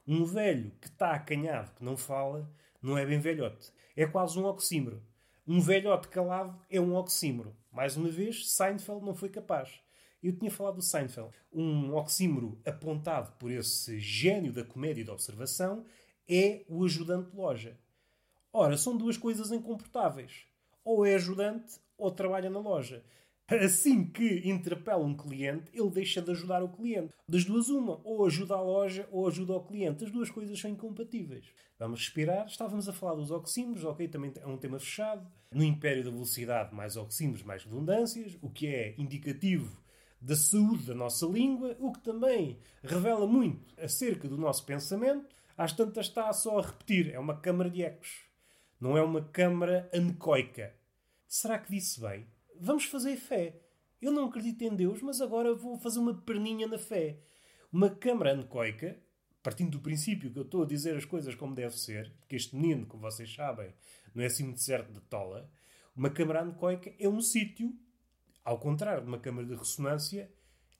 Um 0.07 0.25
velho 0.25 0.71
que 0.81 0.87
está 0.87 1.11
acanhado, 1.11 1.73
que 1.75 1.83
não 1.83 1.95
fala, 1.95 2.51
não 2.81 2.97
é 2.97 3.05
bem 3.05 3.19
velhote. 3.19 3.71
É 3.95 4.05
quase 4.05 4.39
um 4.39 4.45
oxímoro. 4.45 5.03
Um 5.47 5.59
velhote 5.59 6.07
calado 6.07 6.59
é 6.69 6.79
um 6.79 6.95
oxímoro. 6.95 7.55
Mais 7.71 7.97
uma 7.97 8.09
vez, 8.09 8.51
Seinfeld 8.51 9.05
não 9.05 9.13
foi 9.13 9.29
capaz. 9.29 9.79
Eu 10.23 10.37
tinha 10.37 10.51
falado 10.51 10.75
do 10.75 10.81
Seinfeld. 10.81 11.31
Um 11.51 11.93
oxímoro 11.93 12.59
apontado 12.65 13.31
por 13.37 13.51
esse 13.51 13.99
gênio 13.99 14.53
da 14.53 14.63
comédia 14.63 15.03
de 15.03 15.11
observação 15.11 15.85
é 16.27 16.63
o 16.67 16.83
ajudante 16.83 17.31
de 17.31 17.37
loja. 17.37 17.77
Ora, 18.53 18.77
são 18.77 18.97
duas 18.97 19.17
coisas 19.17 19.51
incomportáveis. 19.51 20.45
Ou 20.83 21.05
é 21.05 21.15
ajudante 21.15 21.79
ou 21.97 22.11
trabalha 22.11 22.49
na 22.49 22.59
loja. 22.59 23.03
Assim 23.47 24.05
que 24.05 24.47
interpela 24.47 25.03
um 25.03 25.15
cliente, 25.15 25.69
ele 25.73 25.89
deixa 25.89 26.21
de 26.21 26.31
ajudar 26.31 26.63
o 26.63 26.69
cliente. 26.69 27.13
Das 27.27 27.43
duas, 27.43 27.67
uma. 27.69 27.99
Ou 28.03 28.25
ajuda 28.25 28.55
a 28.55 28.61
loja 28.61 29.07
ou 29.11 29.27
ajuda 29.27 29.53
o 29.53 29.63
cliente. 29.63 30.05
As 30.05 30.11
duas 30.11 30.29
coisas 30.29 30.57
são 30.57 30.71
incompatíveis. 30.71 31.45
Vamos 31.77 31.99
respirar. 31.99 32.45
Estávamos 32.47 32.87
a 32.87 32.93
falar 32.93 33.15
dos 33.15 33.29
oxímetros, 33.29 33.83
ok? 33.83 34.07
Também 34.07 34.33
é 34.39 34.47
um 34.47 34.57
tema 34.57 34.79
fechado. 34.79 35.27
No 35.51 35.63
Império 35.63 36.03
da 36.03 36.11
Velocidade, 36.11 36.73
mais 36.73 36.95
oxímetros, 36.95 37.43
mais 37.43 37.65
redundâncias, 37.65 38.37
o 38.41 38.49
que 38.49 38.67
é 38.67 38.95
indicativo 38.97 39.81
da 40.21 40.35
saúde 40.35 40.85
da 40.85 40.93
nossa 40.93 41.25
língua, 41.25 41.75
o 41.79 41.91
que 41.91 41.99
também 41.99 42.57
revela 42.83 43.27
muito 43.27 43.73
acerca 43.81 44.29
do 44.29 44.37
nosso 44.37 44.65
pensamento. 44.65 45.27
Às 45.57 45.73
tantas 45.73 46.07
está 46.07 46.31
só 46.31 46.57
a 46.57 46.61
repetir. 46.61 47.13
É 47.13 47.19
uma 47.19 47.35
câmara 47.35 47.69
de 47.69 47.83
ecos. 47.83 48.30
Não 48.81 48.97
é 48.97 49.01
uma 49.01 49.21
câmara 49.21 49.89
anecoica. 49.93 50.75
Será 51.27 51.57
que 51.57 51.71
disse 51.71 52.01
bem? 52.01 52.27
vamos 52.61 52.85
fazer 52.85 53.17
fé. 53.17 53.59
Eu 53.99 54.11
não 54.11 54.25
acredito 54.25 54.61
em 54.61 54.75
Deus, 54.75 55.01
mas 55.01 55.19
agora 55.19 55.53
vou 55.53 55.77
fazer 55.79 55.99
uma 55.99 56.13
perninha 56.13 56.67
na 56.67 56.77
fé. 56.77 57.19
Uma 57.71 57.89
câmara 57.89 58.31
anecoica, 58.31 58.97
partindo 59.41 59.71
do 59.71 59.79
princípio 59.79 60.31
que 60.31 60.37
eu 60.37 60.43
estou 60.43 60.63
a 60.63 60.67
dizer 60.67 60.95
as 60.95 61.05
coisas 61.05 61.33
como 61.33 61.55
deve 61.55 61.77
ser, 61.77 62.13
que 62.27 62.35
este 62.35 62.55
menino, 62.55 62.85
como 62.85 63.01
vocês 63.01 63.33
sabem, 63.33 63.73
não 64.13 64.23
é 64.23 64.27
assim 64.27 64.43
muito 64.43 64.61
certo 64.61 64.93
de 64.93 65.01
tola, 65.01 65.49
uma 65.95 66.09
câmara 66.09 66.41
anecoica 66.41 66.93
é 66.99 67.09
um 67.09 67.19
sítio, 67.19 67.73
ao 68.43 68.59
contrário 68.59 69.03
de 69.03 69.07
uma 69.07 69.19
câmara 69.19 69.47
de 69.47 69.55
ressonância, 69.55 70.31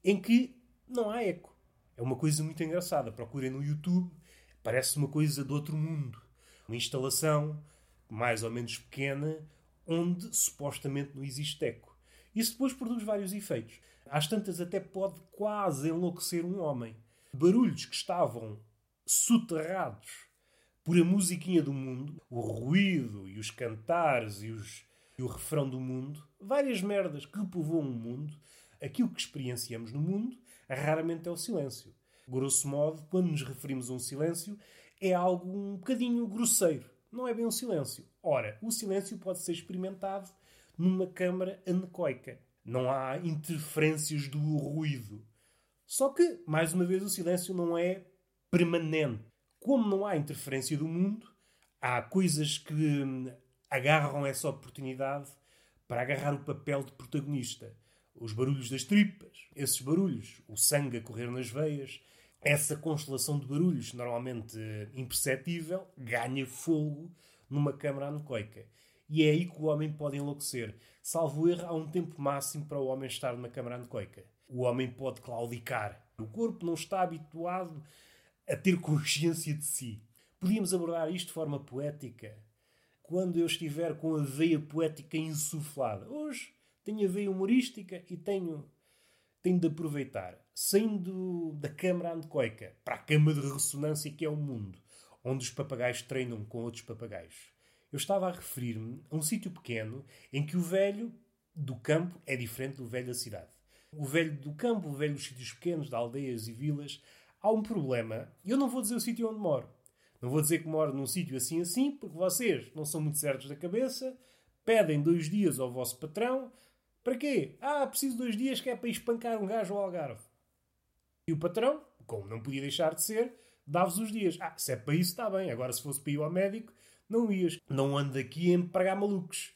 em 0.03 0.21
que 0.21 0.55
não 0.87 1.09
há 1.09 1.23
eco. 1.23 1.55
É 1.97 2.01
uma 2.01 2.15
coisa 2.15 2.43
muito 2.43 2.63
engraçada. 2.63 3.11
Procurem 3.11 3.49
no 3.49 3.63
YouTube, 3.63 4.11
parece 4.63 4.97
uma 4.97 5.07
coisa 5.07 5.43
do 5.43 5.53
outro 5.53 5.75
mundo. 5.75 6.21
Uma 6.67 6.77
instalação 6.77 7.63
mais 8.11 8.43
ou 8.43 8.51
menos 8.51 8.77
pequena, 8.77 9.39
onde 9.87 10.35
supostamente 10.35 11.15
não 11.15 11.23
existe 11.23 11.63
eco. 11.63 11.97
Isso 12.35 12.51
depois 12.51 12.73
produz 12.73 13.01
vários 13.03 13.31
efeitos. 13.31 13.79
Às 14.05 14.27
tantas 14.27 14.59
até 14.59 14.81
pode 14.81 15.17
quase 15.31 15.87
enlouquecer 15.87 16.45
um 16.45 16.59
homem. 16.59 16.93
Barulhos 17.33 17.85
que 17.85 17.95
estavam 17.95 18.59
soterrados 19.05 20.27
por 20.83 20.99
a 20.99 21.05
musiquinha 21.05 21.63
do 21.63 21.71
mundo, 21.71 22.21
o 22.29 22.41
ruído 22.41 23.29
e 23.29 23.39
os 23.39 23.49
cantares 23.49 24.43
e, 24.43 24.49
os, 24.49 24.83
e 25.17 25.23
o 25.23 25.27
refrão 25.27 25.69
do 25.69 25.79
mundo, 25.79 26.21
várias 26.37 26.81
merdas 26.81 27.25
que 27.25 27.45
povoam 27.45 27.87
o 27.87 27.93
mundo, 27.93 28.37
aquilo 28.81 29.07
que 29.09 29.21
experienciamos 29.21 29.93
no 29.93 30.01
mundo 30.01 30.37
raramente 30.67 31.29
é 31.29 31.31
o 31.31 31.37
silêncio. 31.37 31.95
Grosso 32.27 32.67
modo, 32.67 33.03
quando 33.09 33.31
nos 33.31 33.41
referimos 33.41 33.89
a 33.89 33.93
um 33.93 33.99
silêncio, 33.99 34.59
é 34.99 35.13
algo 35.13 35.49
um 35.49 35.77
bocadinho 35.77 36.27
grosseiro. 36.27 36.90
Não 37.11 37.27
é 37.27 37.33
bem 37.33 37.45
um 37.45 37.51
silêncio. 37.51 38.05
Ora, 38.23 38.57
o 38.61 38.71
silêncio 38.71 39.17
pode 39.17 39.39
ser 39.39 39.51
experimentado 39.51 40.29
numa 40.77 41.05
câmara 41.05 41.61
anecoica. 41.67 42.39
Não 42.63 42.89
há 42.89 43.17
interferências 43.17 44.29
do 44.29 44.39
ruído. 44.39 45.21
Só 45.85 46.09
que, 46.09 46.41
mais 46.47 46.73
uma 46.73 46.85
vez, 46.85 47.03
o 47.03 47.09
silêncio 47.09 47.53
não 47.53 47.77
é 47.77 48.05
permanente. 48.49 49.25
Como 49.59 49.89
não 49.89 50.05
há 50.05 50.15
interferência 50.15 50.77
do 50.77 50.87
mundo, 50.87 51.27
há 51.81 52.01
coisas 52.01 52.57
que 52.57 52.73
hum, 52.73 53.29
agarram 53.69 54.25
essa 54.25 54.47
oportunidade 54.47 55.29
para 55.87 56.01
agarrar 56.01 56.33
o 56.33 56.45
papel 56.45 56.81
de 56.83 56.93
protagonista. 56.93 57.75
Os 58.15 58.31
barulhos 58.31 58.69
das 58.69 58.85
tripas, 58.85 59.49
esses 59.53 59.81
barulhos, 59.81 60.41
o 60.47 60.55
sangue 60.55 60.97
a 60.97 61.01
correr 61.01 61.29
nas 61.29 61.49
veias, 61.49 62.01
essa 62.41 62.75
constelação 62.75 63.37
de 63.37 63.45
barulhos, 63.45 63.93
normalmente 63.93 64.57
imperceptível, 64.95 65.87
ganha 65.95 66.45
fogo 66.45 67.11
numa 67.47 67.71
câmara 67.71 68.07
anecoica. 68.07 68.65
E 69.07 69.23
é 69.23 69.29
aí 69.29 69.45
que 69.45 69.61
o 69.61 69.65
homem 69.65 69.91
pode 69.91 70.17
enlouquecer. 70.17 70.75
Salvo 71.03 71.47
erro, 71.47 71.67
há 71.67 71.73
um 71.73 71.89
tempo 71.89 72.19
máximo 72.19 72.65
para 72.65 72.79
o 72.79 72.87
homem 72.87 73.07
estar 73.07 73.33
numa 73.33 73.49
câmara 73.49 73.75
anecoica. 73.75 74.25
O 74.47 74.61
homem 74.61 74.89
pode 74.89 75.21
claudicar. 75.21 76.01
O 76.17 76.25
corpo 76.25 76.65
não 76.65 76.73
está 76.73 77.01
habituado 77.01 77.83
a 78.49 78.55
ter 78.55 78.79
consciência 78.81 79.53
de 79.53 79.65
si. 79.65 80.01
Podíamos 80.39 80.73
abordar 80.73 81.13
isto 81.13 81.27
de 81.27 81.33
forma 81.33 81.59
poética. 81.59 82.35
Quando 83.03 83.37
eu 83.37 83.45
estiver 83.45 83.97
com 83.97 84.15
a 84.15 84.23
veia 84.23 84.59
poética 84.59 85.17
insuflada. 85.17 86.09
Hoje 86.09 86.55
tenho 86.83 87.07
a 87.07 87.11
veia 87.11 87.29
humorística 87.29 88.03
e 88.09 88.17
tenho, 88.17 88.67
tenho 89.43 89.59
de 89.59 89.67
aproveitar. 89.67 90.40
Saindo 90.53 91.53
da 91.53 91.69
câmara 91.69 92.11
anecoica 92.11 92.75
para 92.83 92.95
a 92.95 92.99
cama 92.99 93.33
de 93.33 93.41
ressonância 93.41 94.11
que 94.11 94.25
é 94.25 94.29
o 94.29 94.35
mundo 94.35 94.77
onde 95.23 95.43
os 95.43 95.51
papagaios 95.51 96.01
treinam 96.01 96.43
com 96.45 96.59
outros 96.59 96.83
papagaios. 96.83 97.51
Eu 97.91 97.97
estava 97.97 98.27
a 98.27 98.31
referir-me 98.31 99.03
a 99.09 99.15
um 99.15 99.21
sítio 99.21 99.51
pequeno 99.51 100.05
em 100.31 100.45
que 100.45 100.57
o 100.57 100.61
velho 100.61 101.13
do 101.53 101.75
campo 101.75 102.19
é 102.25 102.35
diferente 102.35 102.77
do 102.77 102.87
velho 102.87 103.07
da 103.07 103.13
cidade. 103.13 103.49
O 103.95 104.05
velho 104.05 104.33
do 104.39 104.53
campo, 104.53 104.87
o 104.87 104.93
velho 104.93 105.13
dos 105.13 105.25
sítios 105.25 105.51
pequenos, 105.53 105.89
de 105.89 105.95
aldeias 105.95 106.47
e 106.47 106.53
vilas, 106.53 107.01
há 107.41 107.51
um 107.51 107.61
problema. 107.61 108.31
Eu 108.45 108.57
não 108.57 108.69
vou 108.69 108.81
dizer 108.81 108.95
o 108.95 109.01
sítio 109.01 109.29
onde 109.29 109.39
moro. 109.39 109.69
Não 110.21 110.29
vou 110.29 110.41
dizer 110.41 110.59
que 110.59 110.67
moro 110.67 110.93
num 110.93 111.05
sítio 111.05 111.35
assim 111.35 111.59
assim, 111.59 111.91
porque 111.91 112.15
vocês 112.15 112.73
não 112.73 112.85
são 112.85 113.01
muito 113.01 113.17
certos 113.17 113.49
da 113.49 113.55
cabeça, 113.55 114.17
pedem 114.63 115.01
dois 115.01 115.29
dias 115.29 115.59
ao 115.59 115.71
vosso 115.71 115.97
patrão. 115.99 116.51
Para 117.03 117.17
quê? 117.17 117.57
Ah, 117.59 117.85
preciso 117.85 118.17
dois 118.17 118.37
dias 118.37 118.61
que 118.61 118.69
é 118.69 118.75
para 118.75 118.87
espancar 118.87 119.41
um 119.41 119.47
gajo 119.47 119.73
ao 119.73 119.83
algarve. 119.83 120.21
E 121.31 121.33
o 121.33 121.37
patrão, 121.37 121.81
como 122.05 122.27
não 122.27 122.41
podia 122.41 122.59
deixar 122.59 122.93
de 122.93 123.01
ser, 123.01 123.33
dava-vos 123.65 123.99
os 123.99 124.11
dias. 124.11 124.37
Ah, 124.41 124.53
se 124.57 124.73
é 124.73 124.75
para 124.75 124.95
isso 124.95 125.11
está 125.11 125.29
bem. 125.29 125.49
Agora, 125.49 125.71
se 125.71 125.81
fosse 125.81 126.01
para 126.01 126.11
ir 126.11 126.19
ao 126.19 126.29
médico, 126.29 126.73
não 127.07 127.31
ias. 127.31 127.57
Não 127.69 127.97
ando 127.97 128.19
aqui 128.19 128.51
a 128.51 128.55
empregar 128.55 128.99
malucos. 128.99 129.53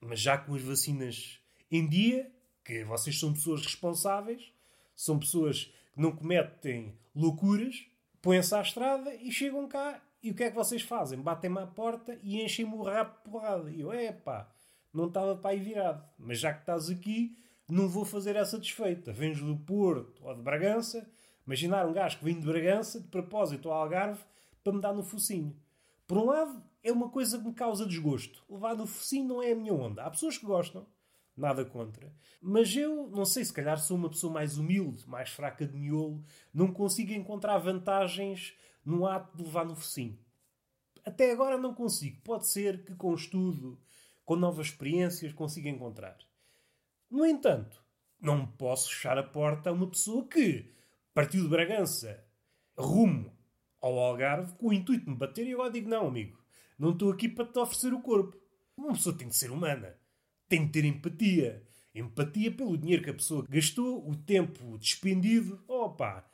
Mas 0.00 0.18
já 0.18 0.36
com 0.36 0.52
as 0.56 0.62
vacinas 0.62 1.38
em 1.70 1.88
dia, 1.88 2.28
que 2.64 2.82
vocês 2.82 3.20
são 3.20 3.32
pessoas 3.32 3.62
responsáveis, 3.62 4.52
são 4.96 5.16
pessoas 5.16 5.72
que 5.94 6.00
não 6.00 6.10
cometem 6.10 6.92
loucuras, 7.14 7.86
põem-se 8.20 8.52
à 8.52 8.60
estrada 8.60 9.14
e 9.14 9.30
chegam 9.30 9.68
cá. 9.68 10.02
E 10.24 10.32
o 10.32 10.34
que 10.34 10.42
é 10.42 10.50
que 10.50 10.56
vocês 10.56 10.82
fazem? 10.82 11.20
Batem-me 11.20 11.60
à 11.60 11.68
porta 11.68 12.18
e 12.20 12.42
enchem-me 12.42 12.74
o 12.74 12.82
rabo 12.82 13.12
de 13.12 13.30
porrada. 13.30 13.70
E 13.70 13.80
eu, 13.80 13.92
é 13.92 14.10
pá, 14.10 14.52
não 14.92 15.06
estava 15.06 15.36
para 15.36 15.52
aí 15.52 15.60
virado. 15.60 16.04
Mas 16.18 16.40
já 16.40 16.52
que 16.52 16.62
estás 16.62 16.90
aqui, 16.90 17.38
não 17.72 17.88
vou 17.88 18.04
fazer 18.04 18.36
essa 18.36 18.58
desfeita. 18.58 19.12
Vens 19.12 19.40
do 19.40 19.56
Porto 19.56 20.24
ou 20.24 20.34
de 20.34 20.42
Bragança, 20.42 21.08
Imaginar 21.46 21.86
um 21.86 21.92
gajo 21.92 22.18
que 22.18 22.24
vem 22.24 22.38
de 22.38 22.46
Bragança, 22.46 23.00
de 23.00 23.08
propósito 23.08 23.68
ao 23.68 23.82
Algarve, 23.82 24.22
para 24.62 24.72
me 24.72 24.80
dar 24.80 24.92
no 24.92 25.02
focinho. 25.02 25.56
Por 26.06 26.18
um 26.18 26.26
lado, 26.26 26.62
é 26.82 26.92
uma 26.92 27.08
coisa 27.08 27.38
que 27.38 27.44
me 27.44 27.52
causa 27.52 27.86
desgosto. 27.86 28.44
Levar 28.48 28.76
no 28.76 28.86
focinho 28.86 29.26
não 29.26 29.42
é 29.42 29.52
a 29.52 29.56
minha 29.56 29.74
onda. 29.74 30.04
Há 30.04 30.10
pessoas 30.10 30.38
que 30.38 30.46
gostam, 30.46 30.86
nada 31.36 31.64
contra. 31.64 32.14
Mas 32.40 32.74
eu, 32.76 33.08
não 33.08 33.24
sei, 33.24 33.44
se 33.44 33.52
calhar 33.52 33.78
sou 33.78 33.96
uma 33.96 34.08
pessoa 34.08 34.32
mais 34.32 34.56
humilde, 34.56 35.08
mais 35.08 35.30
fraca 35.30 35.66
de 35.66 35.76
miolo, 35.76 36.24
não 36.54 36.72
consigo 36.72 37.12
encontrar 37.12 37.58
vantagens 37.58 38.54
no 38.84 39.06
ato 39.06 39.36
de 39.36 39.42
levar 39.42 39.64
no 39.64 39.74
focinho. 39.74 40.18
Até 41.04 41.32
agora 41.32 41.58
não 41.58 41.74
consigo. 41.74 42.20
Pode 42.22 42.46
ser 42.46 42.84
que 42.84 42.94
com 42.94 43.12
estudo, 43.14 43.80
com 44.24 44.36
novas 44.36 44.68
experiências, 44.68 45.32
consiga 45.32 45.68
encontrar. 45.68 46.16
No 47.12 47.26
entanto, 47.26 47.84
não 48.18 48.46
posso 48.46 48.88
fechar 48.88 49.18
a 49.18 49.22
porta 49.22 49.68
a 49.68 49.72
uma 49.74 49.86
pessoa 49.86 50.26
que 50.26 50.72
partiu 51.12 51.42
de 51.42 51.48
Bragança 51.48 52.24
rumo 52.74 53.30
ao 53.82 53.98
Algarve 53.98 54.54
com 54.54 54.68
o 54.68 54.72
intuito 54.72 55.04
de 55.04 55.10
me 55.10 55.16
bater 55.18 55.46
e 55.46 55.52
agora 55.52 55.70
digo: 55.70 55.90
não, 55.90 56.06
amigo, 56.06 56.38
não 56.78 56.92
estou 56.92 57.12
aqui 57.12 57.28
para 57.28 57.44
te 57.44 57.58
oferecer 57.58 57.92
o 57.92 58.00
corpo. 58.00 58.34
Uma 58.74 58.94
pessoa 58.94 59.14
tem 59.14 59.28
de 59.28 59.36
ser 59.36 59.50
humana, 59.50 59.94
tem 60.48 60.64
de 60.64 60.72
ter 60.72 60.86
empatia. 60.86 61.62
Empatia 61.94 62.50
pelo 62.50 62.78
dinheiro 62.78 63.02
que 63.02 63.10
a 63.10 63.14
pessoa 63.14 63.44
gastou, 63.46 64.08
o 64.08 64.16
tempo 64.16 64.78
despendido. 64.78 65.62
Opa, 65.68 66.24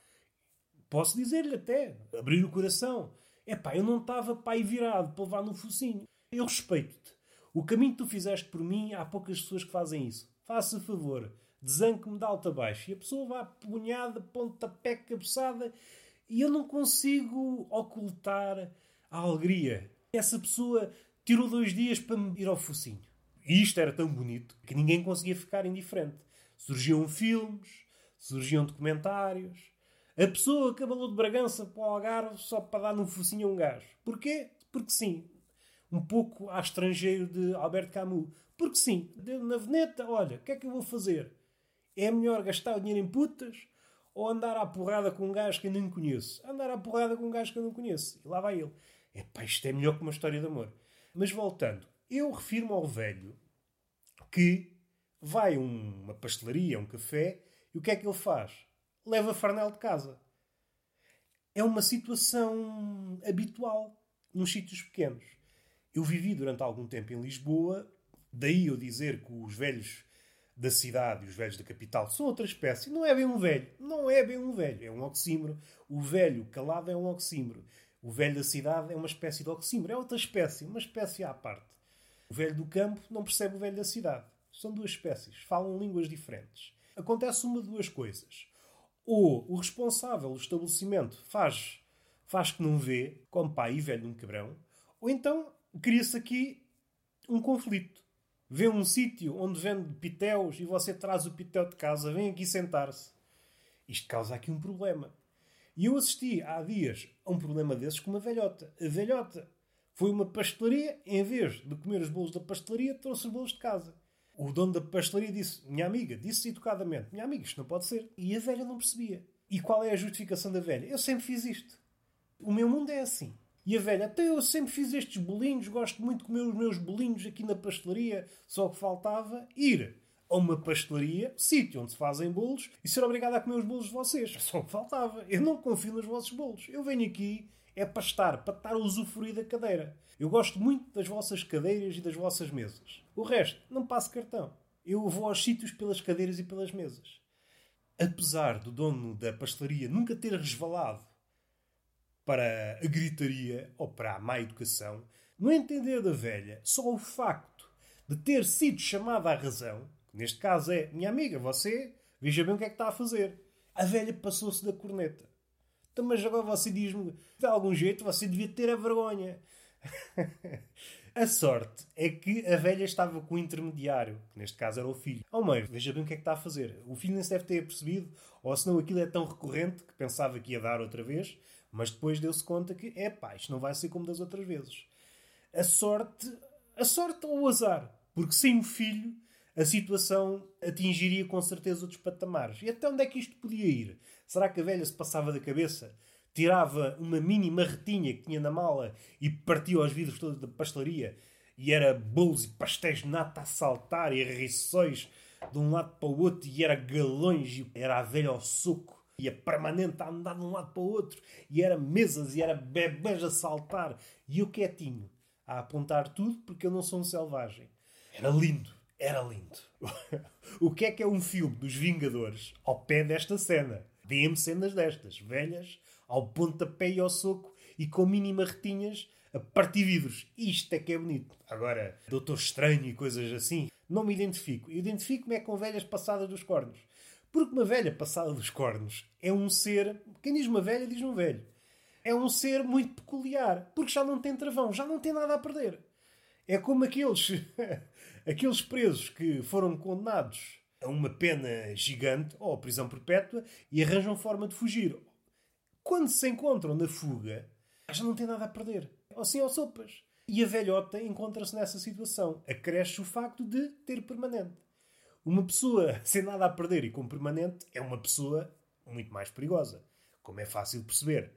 posso 0.88 1.16
dizer-lhe 1.16 1.56
até, 1.56 1.96
abrir 2.16 2.44
o 2.44 2.50
coração. 2.50 3.12
É 3.44 3.56
pá, 3.56 3.74
eu 3.74 3.82
não 3.82 3.98
estava 3.98 4.36
pai 4.36 4.62
virado 4.62 5.12
para 5.12 5.24
levar 5.24 5.42
no 5.42 5.54
focinho. 5.54 6.04
Eu 6.30 6.44
respeito-te. 6.44 7.12
O 7.52 7.64
caminho 7.64 7.90
que 7.90 7.98
tu 7.98 8.06
fizeste 8.06 8.48
por 8.48 8.60
mim, 8.60 8.92
há 8.94 9.04
poucas 9.04 9.40
pessoas 9.40 9.64
que 9.64 9.72
fazem 9.72 10.06
isso. 10.06 10.37
Faça 10.48 10.80
favor 10.80 11.30
desanco-me 11.60 12.18
de 12.18 12.24
alto 12.24 12.48
a 12.48 12.52
baixo. 12.52 12.90
E 12.90 12.94
a 12.94 12.96
pessoa 12.96 13.28
vai 13.28 13.46
punhada, 13.60 14.18
pontapé, 14.18 14.96
cabeçada, 14.96 15.72
e 16.26 16.40
eu 16.40 16.50
não 16.50 16.66
consigo 16.66 17.66
ocultar 17.70 18.70
a 19.10 19.18
alegria. 19.18 19.90
Essa 20.10 20.38
pessoa 20.38 20.90
tirou 21.22 21.50
dois 21.50 21.74
dias 21.74 22.00
para 22.00 22.16
me 22.16 22.40
ir 22.40 22.46
ao 22.46 22.56
focinho. 22.56 23.02
E 23.46 23.62
isto 23.62 23.78
era 23.78 23.92
tão 23.92 24.08
bonito 24.08 24.56
que 24.66 24.74
ninguém 24.74 25.02
conseguia 25.02 25.36
ficar 25.36 25.66
indiferente. 25.66 26.16
Surgiam 26.56 27.06
filmes, 27.06 27.68
surgiam 28.18 28.64
documentários. 28.64 29.58
A 30.16 30.26
pessoa 30.26 30.74
cabalou 30.74 31.08
de 31.08 31.14
Bragança 31.14 31.66
para 31.66 31.82
o 31.82 31.84
Algarve 31.84 32.38
só 32.38 32.58
para 32.58 32.84
dar 32.84 32.96
no 32.96 33.06
focinho 33.06 33.48
a 33.48 33.52
um 33.52 33.56
gajo. 33.56 33.86
Porquê? 34.02 34.50
Porque 34.72 34.90
sim. 34.90 35.30
Um 35.92 36.00
pouco 36.00 36.50
a 36.50 36.58
estrangeiro 36.58 37.26
de 37.26 37.54
Alberto 37.54 37.92
Camus. 37.92 38.47
Porque 38.58 38.74
sim. 38.74 39.14
Na 39.16 39.56
veneta, 39.56 40.04
olha, 40.06 40.36
o 40.36 40.40
que 40.40 40.52
é 40.52 40.56
que 40.56 40.66
eu 40.66 40.72
vou 40.72 40.82
fazer? 40.82 41.32
É 41.96 42.10
melhor 42.10 42.42
gastar 42.42 42.76
o 42.76 42.80
dinheiro 42.80 43.00
em 43.00 43.08
putas 43.08 43.56
ou 44.12 44.28
andar 44.28 44.56
à 44.56 44.66
porrada 44.66 45.12
com 45.12 45.28
um 45.28 45.32
gajo 45.32 45.60
que 45.60 45.68
eu 45.68 45.72
nem 45.72 45.88
conheço? 45.88 46.44
Andar 46.46 46.68
à 46.68 46.76
porrada 46.76 47.16
com 47.16 47.26
um 47.26 47.30
gajo 47.30 47.52
que 47.52 47.58
eu 47.58 47.62
não 47.62 47.72
conheço. 47.72 48.20
E 48.22 48.28
lá 48.28 48.40
vai 48.40 48.60
ele. 48.60 48.72
Epá, 49.14 49.44
isto 49.44 49.66
é 49.66 49.72
melhor 49.72 49.96
que 49.96 50.02
uma 50.02 50.10
história 50.10 50.40
de 50.40 50.46
amor. 50.46 50.72
Mas 51.14 51.30
voltando, 51.30 51.86
eu 52.10 52.30
refiro-me 52.32 52.72
ao 52.72 52.86
velho 52.86 53.38
que 54.30 54.76
vai 55.20 55.54
a 55.54 55.60
uma 55.60 56.14
pastelaria, 56.14 56.78
um 56.78 56.86
café, 56.86 57.42
e 57.72 57.78
o 57.78 57.80
que 57.80 57.90
é 57.90 57.96
que 57.96 58.06
ele 58.06 58.14
faz? 58.14 58.52
Leva 59.06 59.32
farnel 59.32 59.70
de 59.70 59.78
casa. 59.78 60.20
É 61.54 61.62
uma 61.62 61.82
situação 61.82 63.20
habitual 63.26 63.96
nos 64.34 64.52
sítios 64.52 64.82
pequenos. 64.82 65.24
Eu 65.94 66.04
vivi 66.04 66.34
durante 66.34 66.62
algum 66.62 66.86
tempo 66.86 67.12
em 67.12 67.20
Lisboa, 67.20 67.90
daí 68.32 68.66
eu 68.66 68.76
dizer 68.76 69.24
que 69.24 69.32
os 69.32 69.54
velhos 69.54 70.04
da 70.58 70.70
cidade 70.70 71.24
e 71.24 71.28
os 71.28 71.36
velhos 71.36 71.56
da 71.56 71.62
capital 71.62 72.10
são 72.10 72.26
outra 72.26 72.44
espécie. 72.44 72.90
Não 72.90 73.04
é 73.04 73.14
bem 73.14 73.24
um 73.24 73.38
velho. 73.38 73.68
Não 73.78 74.10
é 74.10 74.24
bem 74.24 74.36
um 74.36 74.52
velho. 74.52 74.84
É 74.84 74.90
um 74.90 75.02
oxímoro. 75.04 75.56
O 75.88 76.00
velho 76.00 76.46
calado 76.46 76.90
é 76.90 76.96
um 76.96 77.06
oxímoro. 77.06 77.64
O 78.02 78.10
velho 78.10 78.34
da 78.34 78.42
cidade 78.42 78.92
é 78.92 78.96
uma 78.96 79.06
espécie 79.06 79.44
de 79.44 79.50
oxímoro. 79.50 79.92
É 79.92 79.96
outra 79.96 80.16
espécie. 80.16 80.64
Uma 80.64 80.80
espécie 80.80 81.22
à 81.22 81.32
parte. 81.32 81.66
O 82.28 82.34
velho 82.34 82.56
do 82.56 82.66
campo 82.66 83.00
não 83.08 83.22
percebe 83.22 83.54
o 83.54 83.58
velho 83.58 83.76
da 83.76 83.84
cidade. 83.84 84.26
São 84.52 84.72
duas 84.72 84.90
espécies. 84.90 85.36
Falam 85.44 85.78
línguas 85.78 86.08
diferentes. 86.08 86.74
Acontece 86.96 87.46
uma 87.46 87.62
de 87.62 87.68
duas 87.68 87.88
coisas. 87.88 88.48
Ou 89.06 89.46
o 89.48 89.56
responsável 89.56 90.30
do 90.30 90.40
estabelecimento 90.40 91.24
faz, 91.28 91.80
faz 92.26 92.50
que 92.50 92.62
não 92.62 92.76
vê, 92.76 93.22
como 93.30 93.54
pai 93.54 93.76
e 93.76 93.80
velho 93.80 94.02
de 94.02 94.08
um 94.08 94.14
cabrão. 94.14 94.56
Ou 95.00 95.08
então 95.08 95.52
cria-se 95.80 96.16
aqui 96.16 96.66
um 97.28 97.40
conflito. 97.40 98.02
Vê 98.50 98.68
um 98.68 98.82
sítio 98.82 99.36
onde 99.36 99.60
vende 99.60 99.92
pitéus 99.94 100.58
e 100.58 100.64
você 100.64 100.94
traz 100.94 101.26
o 101.26 101.32
pitel 101.32 101.68
de 101.68 101.76
casa, 101.76 102.12
vem 102.12 102.30
aqui 102.30 102.46
sentar-se. 102.46 103.10
Isto 103.86 104.08
causa 104.08 104.34
aqui 104.34 104.50
um 104.50 104.58
problema. 104.58 105.12
E 105.76 105.84
eu 105.84 105.96
assisti 105.96 106.42
há 106.42 106.62
dias 106.62 107.08
a 107.24 107.30
um 107.30 107.38
problema 107.38 107.76
desses 107.76 108.00
com 108.00 108.10
uma 108.10 108.18
velhota. 108.18 108.72
A 108.80 108.88
velhota 108.88 109.48
foi 109.92 110.10
uma 110.10 110.24
pastelaria, 110.24 110.98
em 111.04 111.22
vez 111.22 111.54
de 111.54 111.76
comer 111.76 112.00
os 112.00 112.08
bolos 112.08 112.30
da 112.30 112.40
pastelaria, 112.40 112.94
trouxe 112.94 113.26
os 113.26 113.32
bolos 113.32 113.52
de 113.52 113.58
casa. 113.58 113.94
O 114.34 114.52
dono 114.52 114.72
da 114.72 114.80
pastelaria 114.80 115.32
disse, 115.32 115.60
minha 115.68 115.86
amiga, 115.86 116.16
disse 116.16 116.48
educadamente, 116.48 117.08
minha 117.12 117.24
amiga, 117.24 117.44
isto 117.44 117.58
não 117.58 117.66
pode 117.66 117.84
ser. 117.84 118.10
E 118.16 118.34
a 118.34 118.40
velha 118.40 118.64
não 118.64 118.78
percebia. 118.78 119.24
E 119.50 119.60
qual 119.60 119.84
é 119.84 119.90
a 119.90 119.96
justificação 119.96 120.50
da 120.50 120.60
velha? 120.60 120.86
Eu 120.86 120.98
sempre 120.98 121.24
fiz 121.24 121.44
isto. 121.44 121.78
O 122.40 122.52
meu 122.52 122.68
mundo 122.68 122.90
é 122.90 123.00
assim. 123.00 123.36
E 123.68 123.76
a 123.76 123.80
velha, 123.82 124.06
até 124.06 124.26
eu 124.26 124.40
sempre 124.40 124.72
fiz 124.72 124.94
estes 124.94 125.18
bolinhos, 125.18 125.68
gosto 125.68 126.00
muito 126.00 126.20
de 126.20 126.24
comer 126.24 126.40
os 126.40 126.54
meus 126.54 126.78
bolinhos 126.78 127.26
aqui 127.26 127.44
na 127.44 127.54
pastelaria, 127.54 128.26
só 128.46 128.66
que 128.70 128.78
faltava 128.78 129.46
ir 129.54 129.94
a 130.26 130.38
uma 130.38 130.58
pastelaria, 130.58 131.34
sítio 131.36 131.82
onde 131.82 131.92
se 131.92 131.98
fazem 131.98 132.32
bolos, 132.32 132.70
e 132.82 132.88
ser 132.88 133.04
obrigado 133.04 133.34
a 133.34 133.40
comer 133.42 133.56
os 133.56 133.66
bolos 133.66 133.84
de 133.84 133.92
vocês. 133.92 134.32
Só 134.40 134.62
que 134.62 134.70
faltava. 134.70 135.22
Eu 135.28 135.42
não 135.42 135.58
confio 135.58 135.92
nos 135.92 136.06
vossos 136.06 136.30
bolos. 136.30 136.66
Eu 136.70 136.82
venho 136.82 137.04
aqui 137.04 137.50
é 137.76 137.84
para 137.84 138.02
estar, 138.02 138.42
para 138.42 138.56
estar 138.56 138.72
a 138.72 138.78
usufruir 138.78 139.34
da 139.34 139.44
cadeira. 139.44 139.94
Eu 140.18 140.30
gosto 140.30 140.58
muito 140.58 140.90
das 140.94 141.06
vossas 141.06 141.44
cadeiras 141.44 141.94
e 141.94 142.00
das 142.00 142.14
vossas 142.14 142.50
mesas. 142.50 143.04
O 143.14 143.22
resto, 143.22 143.60
não 143.68 143.86
passo 143.86 144.10
cartão. 144.10 144.50
Eu 144.82 145.06
vou 145.10 145.28
aos 145.28 145.44
sítios 145.44 145.72
pelas 145.72 146.00
cadeiras 146.00 146.38
e 146.38 146.42
pelas 146.42 146.72
mesas. 146.72 147.20
Apesar 148.00 148.60
do 148.60 148.72
dono 148.72 149.14
da 149.14 149.30
pastelaria 149.30 149.90
nunca 149.90 150.16
ter 150.16 150.32
resvalado 150.32 151.06
para 152.28 152.78
a 152.82 152.86
gritaria 152.86 153.72
ou 153.78 153.88
para 153.88 154.16
a 154.16 154.18
má 154.18 154.38
educação, 154.38 155.02
no 155.38 155.50
entender 155.50 156.02
da 156.02 156.12
velha, 156.12 156.60
só 156.62 156.92
o 156.92 156.98
facto 156.98 157.66
de 158.06 158.16
ter 158.16 158.44
sido 158.44 158.78
chamada 158.78 159.30
à 159.30 159.34
razão, 159.34 159.88
que 160.10 160.16
neste 160.18 160.38
caso 160.38 160.70
é 160.70 160.90
minha 160.92 161.08
amiga, 161.08 161.38
você, 161.38 161.94
veja 162.20 162.44
bem 162.44 162.54
o 162.54 162.58
que 162.58 162.64
é 162.64 162.68
que 162.68 162.74
está 162.74 162.88
a 162.88 162.92
fazer. 162.92 163.40
A 163.74 163.86
velha 163.86 164.12
passou-se 164.12 164.62
da 164.62 164.74
corneta. 164.74 165.26
Então, 165.90 166.04
mas 166.04 166.22
agora 166.22 166.42
você 166.42 166.70
diz-me, 166.70 167.16
de 167.38 167.46
algum 167.46 167.74
jeito 167.74 168.04
você 168.04 168.28
devia 168.28 168.48
ter 168.48 168.68
a 168.68 168.76
vergonha. 168.76 169.40
a 171.14 171.26
sorte 171.26 171.86
é 171.96 172.10
que 172.10 172.46
a 172.46 172.56
velha 172.56 172.84
estava 172.84 173.22
com 173.22 173.36
o 173.36 173.38
intermediário, 173.38 174.20
que 174.34 174.38
neste 174.38 174.58
caso 174.58 174.80
era 174.80 174.88
o 174.88 174.94
filho. 174.94 175.24
Oh 175.32 175.40
mãe, 175.40 175.62
veja 175.62 175.94
bem 175.94 176.02
o 176.02 176.06
que 176.06 176.12
é 176.12 176.16
que 176.16 176.20
está 176.20 176.34
a 176.34 176.36
fazer. 176.36 176.78
O 176.86 176.94
filho 176.94 177.14
nem 177.14 177.22
se 177.22 177.30
deve 177.30 177.44
ter 177.44 177.66
percebido, 177.66 178.12
ou 178.42 178.54
senão 178.54 178.78
aquilo 178.78 179.00
é 179.00 179.06
tão 179.06 179.24
recorrente 179.24 179.82
que 179.82 179.94
pensava 179.94 180.38
que 180.38 180.52
ia 180.52 180.60
dar 180.60 180.82
outra 180.82 181.02
vez, 181.02 181.38
mas 181.70 181.90
depois 181.90 182.20
deu-se 182.20 182.42
conta 182.42 182.74
que, 182.74 182.92
é 182.96 183.10
pá, 183.10 183.36
isto 183.36 183.52
não 183.52 183.60
vai 183.60 183.74
ser 183.74 183.88
como 183.88 184.06
das 184.06 184.20
outras 184.20 184.46
vezes. 184.46 184.84
A 185.54 185.64
sorte, 185.64 186.32
a 186.76 186.84
sorte 186.84 187.26
ou 187.26 187.42
o 187.42 187.48
azar, 187.48 187.92
porque 188.14 188.32
sem 188.32 188.58
o 188.58 188.62
filho 188.62 189.14
a 189.58 189.64
situação 189.64 190.46
atingiria 190.62 191.24
com 191.24 191.42
certeza 191.42 191.82
outros 191.82 192.00
patamares. 192.00 192.62
E 192.62 192.70
até 192.70 192.88
onde 192.88 193.02
é 193.02 193.06
que 193.06 193.18
isto 193.18 193.34
podia 193.36 193.66
ir? 193.66 193.98
Será 194.24 194.48
que 194.48 194.60
a 194.60 194.64
velha 194.64 194.84
se 194.84 194.92
passava 194.92 195.32
da 195.32 195.40
cabeça? 195.40 195.92
Tirava 196.32 196.96
uma 197.00 197.20
mini 197.20 197.50
marretinha 197.50 198.14
que 198.14 198.22
tinha 198.22 198.38
na 198.38 198.52
mala 198.52 198.94
e 199.20 199.28
partia 199.28 199.80
os 199.80 199.92
vidros 199.92 200.20
todos 200.20 200.40
da 200.40 200.46
pastelaria 200.46 201.18
e 201.56 201.72
era 201.72 201.92
bolos 201.92 202.44
e 202.44 202.48
pastéis 202.50 203.02
nata 203.04 203.40
a 203.40 203.44
saltar 203.44 204.12
e 204.12 204.22
rissóis 204.22 205.08
de 205.50 205.58
um 205.58 205.72
lado 205.72 205.96
para 205.98 206.08
o 206.08 206.20
outro 206.20 206.48
e 206.48 206.62
era 206.62 206.76
galões 206.76 207.58
e 207.58 207.70
era 207.74 207.98
a 207.98 208.02
velha 208.02 208.28
ao 208.28 208.40
suco 208.40 208.97
e 209.18 209.28
a 209.28 209.32
permanente 209.32 210.00
a 210.00 210.08
andar 210.08 210.34
de 210.34 210.44
um 210.44 210.52
lado 210.52 210.72
para 210.72 210.80
o 210.80 210.90
outro, 210.90 211.20
e 211.50 211.62
era 211.62 211.76
mesas 211.76 212.36
e 212.36 212.42
era 212.42 212.54
bebês 212.54 213.22
a 213.24 213.30
saltar, 213.30 213.98
e 214.28 214.38
eu 214.38 214.48
quietinho, 214.48 215.10
a 215.46 215.58
apontar 215.58 216.08
tudo 216.08 216.38
porque 216.46 216.66
eu 216.66 216.70
não 216.70 216.82
sou 216.82 217.00
um 217.00 217.04
selvagem. 217.04 217.68
Era 218.14 218.30
lindo, 218.30 218.70
era 218.98 219.20
lindo. 219.22 219.58
o 220.60 220.72
que 220.72 220.84
é 220.84 220.92
que 220.92 221.02
é 221.02 221.06
um 221.06 221.20
filme 221.20 221.56
dos 221.56 221.74
Vingadores 221.74 222.54
ao 222.64 222.80
pé 222.80 223.02
desta 223.02 223.36
cena? 223.36 223.84
Dê-me 224.04 224.36
cenas 224.36 224.72
destas, 224.72 225.18
velhas, 225.18 225.80
ao 226.06 226.28
pontapé 226.28 226.90
e 226.90 227.00
ao 227.00 227.10
soco 227.10 227.54
e 227.78 227.86
com 227.86 228.06
mini 228.06 228.32
retinhas 228.32 229.08
a 229.34 229.40
partir 229.40 229.84
vidros. 229.84 230.26
Isto 230.36 230.72
é 230.74 230.78
que 230.78 230.92
é 230.92 230.98
bonito. 230.98 231.36
Agora, 231.50 231.98
Doutor 232.08 232.38
Estranho 232.38 232.86
e 232.86 232.94
coisas 232.94 233.32
assim, 233.32 233.68
não 233.88 234.04
me 234.04 234.14
identifico. 234.14 234.70
Identifico-me 234.70 235.36
é 235.36 235.40
com 235.40 235.56
velhas 235.56 235.84
passadas 235.84 236.28
dos 236.28 236.42
cornos. 236.42 236.78
Porque 237.30 237.52
uma 237.52 237.64
velha 237.64 237.94
passada 237.94 238.32
dos 238.32 238.50
cornos 238.50 239.04
é 239.20 239.32
um 239.32 239.48
ser. 239.48 240.00
Quem 240.22 240.34
diz 240.34 240.46
uma 240.46 240.60
velha, 240.60 240.86
diz 240.86 241.02
um 241.02 241.14
velho. 241.14 241.44
É 242.02 242.14
um 242.14 242.28
ser 242.28 242.62
muito 242.64 242.94
peculiar. 242.94 243.70
Porque 243.74 243.92
já 243.92 244.02
não 244.02 244.20
tem 244.20 244.36
travão, 244.36 244.72
já 244.72 244.86
não 244.86 244.98
tem 244.98 245.12
nada 245.12 245.34
a 245.34 245.38
perder. 245.38 245.78
É 246.46 246.56
como 246.56 246.84
aqueles, 246.84 247.28
aqueles 248.26 248.62
presos 248.62 249.10
que 249.10 249.42
foram 249.42 249.76
condenados 249.76 250.58
a 250.80 250.88
uma 250.88 251.10
pena 251.10 251.74
gigante 251.74 252.36
ou 252.38 252.54
a 252.54 252.58
prisão 252.58 252.88
perpétua 252.88 253.44
e 253.70 253.82
arranjam 253.82 254.16
forma 254.16 254.48
de 254.48 254.54
fugir. 254.54 254.96
Quando 255.82 256.08
se 256.08 256.28
encontram 256.28 256.74
na 256.74 256.88
fuga, 256.88 257.48
já 257.90 258.04
não 258.04 258.14
tem 258.14 258.26
nada 258.26 258.44
a 258.44 258.48
perder. 258.48 258.90
Ou 259.10 259.24
sim, 259.24 259.40
ou 259.40 259.48
sopas. 259.48 260.02
E 260.28 260.44
a 260.44 260.46
velhota 260.46 261.02
encontra-se 261.02 261.54
nessa 261.54 261.78
situação. 261.78 262.42
Acresce 262.46 263.00
o 263.00 263.04
facto 263.04 263.42
de 263.44 263.68
ter 263.86 264.02
permanente. 264.02 264.67
Uma 265.28 265.44
pessoa 265.44 266.00
sem 266.04 266.22
nada 266.22 266.46
a 266.46 266.48
perder 266.48 266.84
e 266.84 266.90
com 266.90 267.06
permanente 267.06 267.66
é 267.74 267.82
uma 267.82 268.00
pessoa 268.00 268.50
muito 268.86 269.12
mais 269.12 269.30
perigosa, 269.30 269.84
como 270.22 270.40
é 270.40 270.46
fácil 270.46 270.82
perceber. 270.84 271.34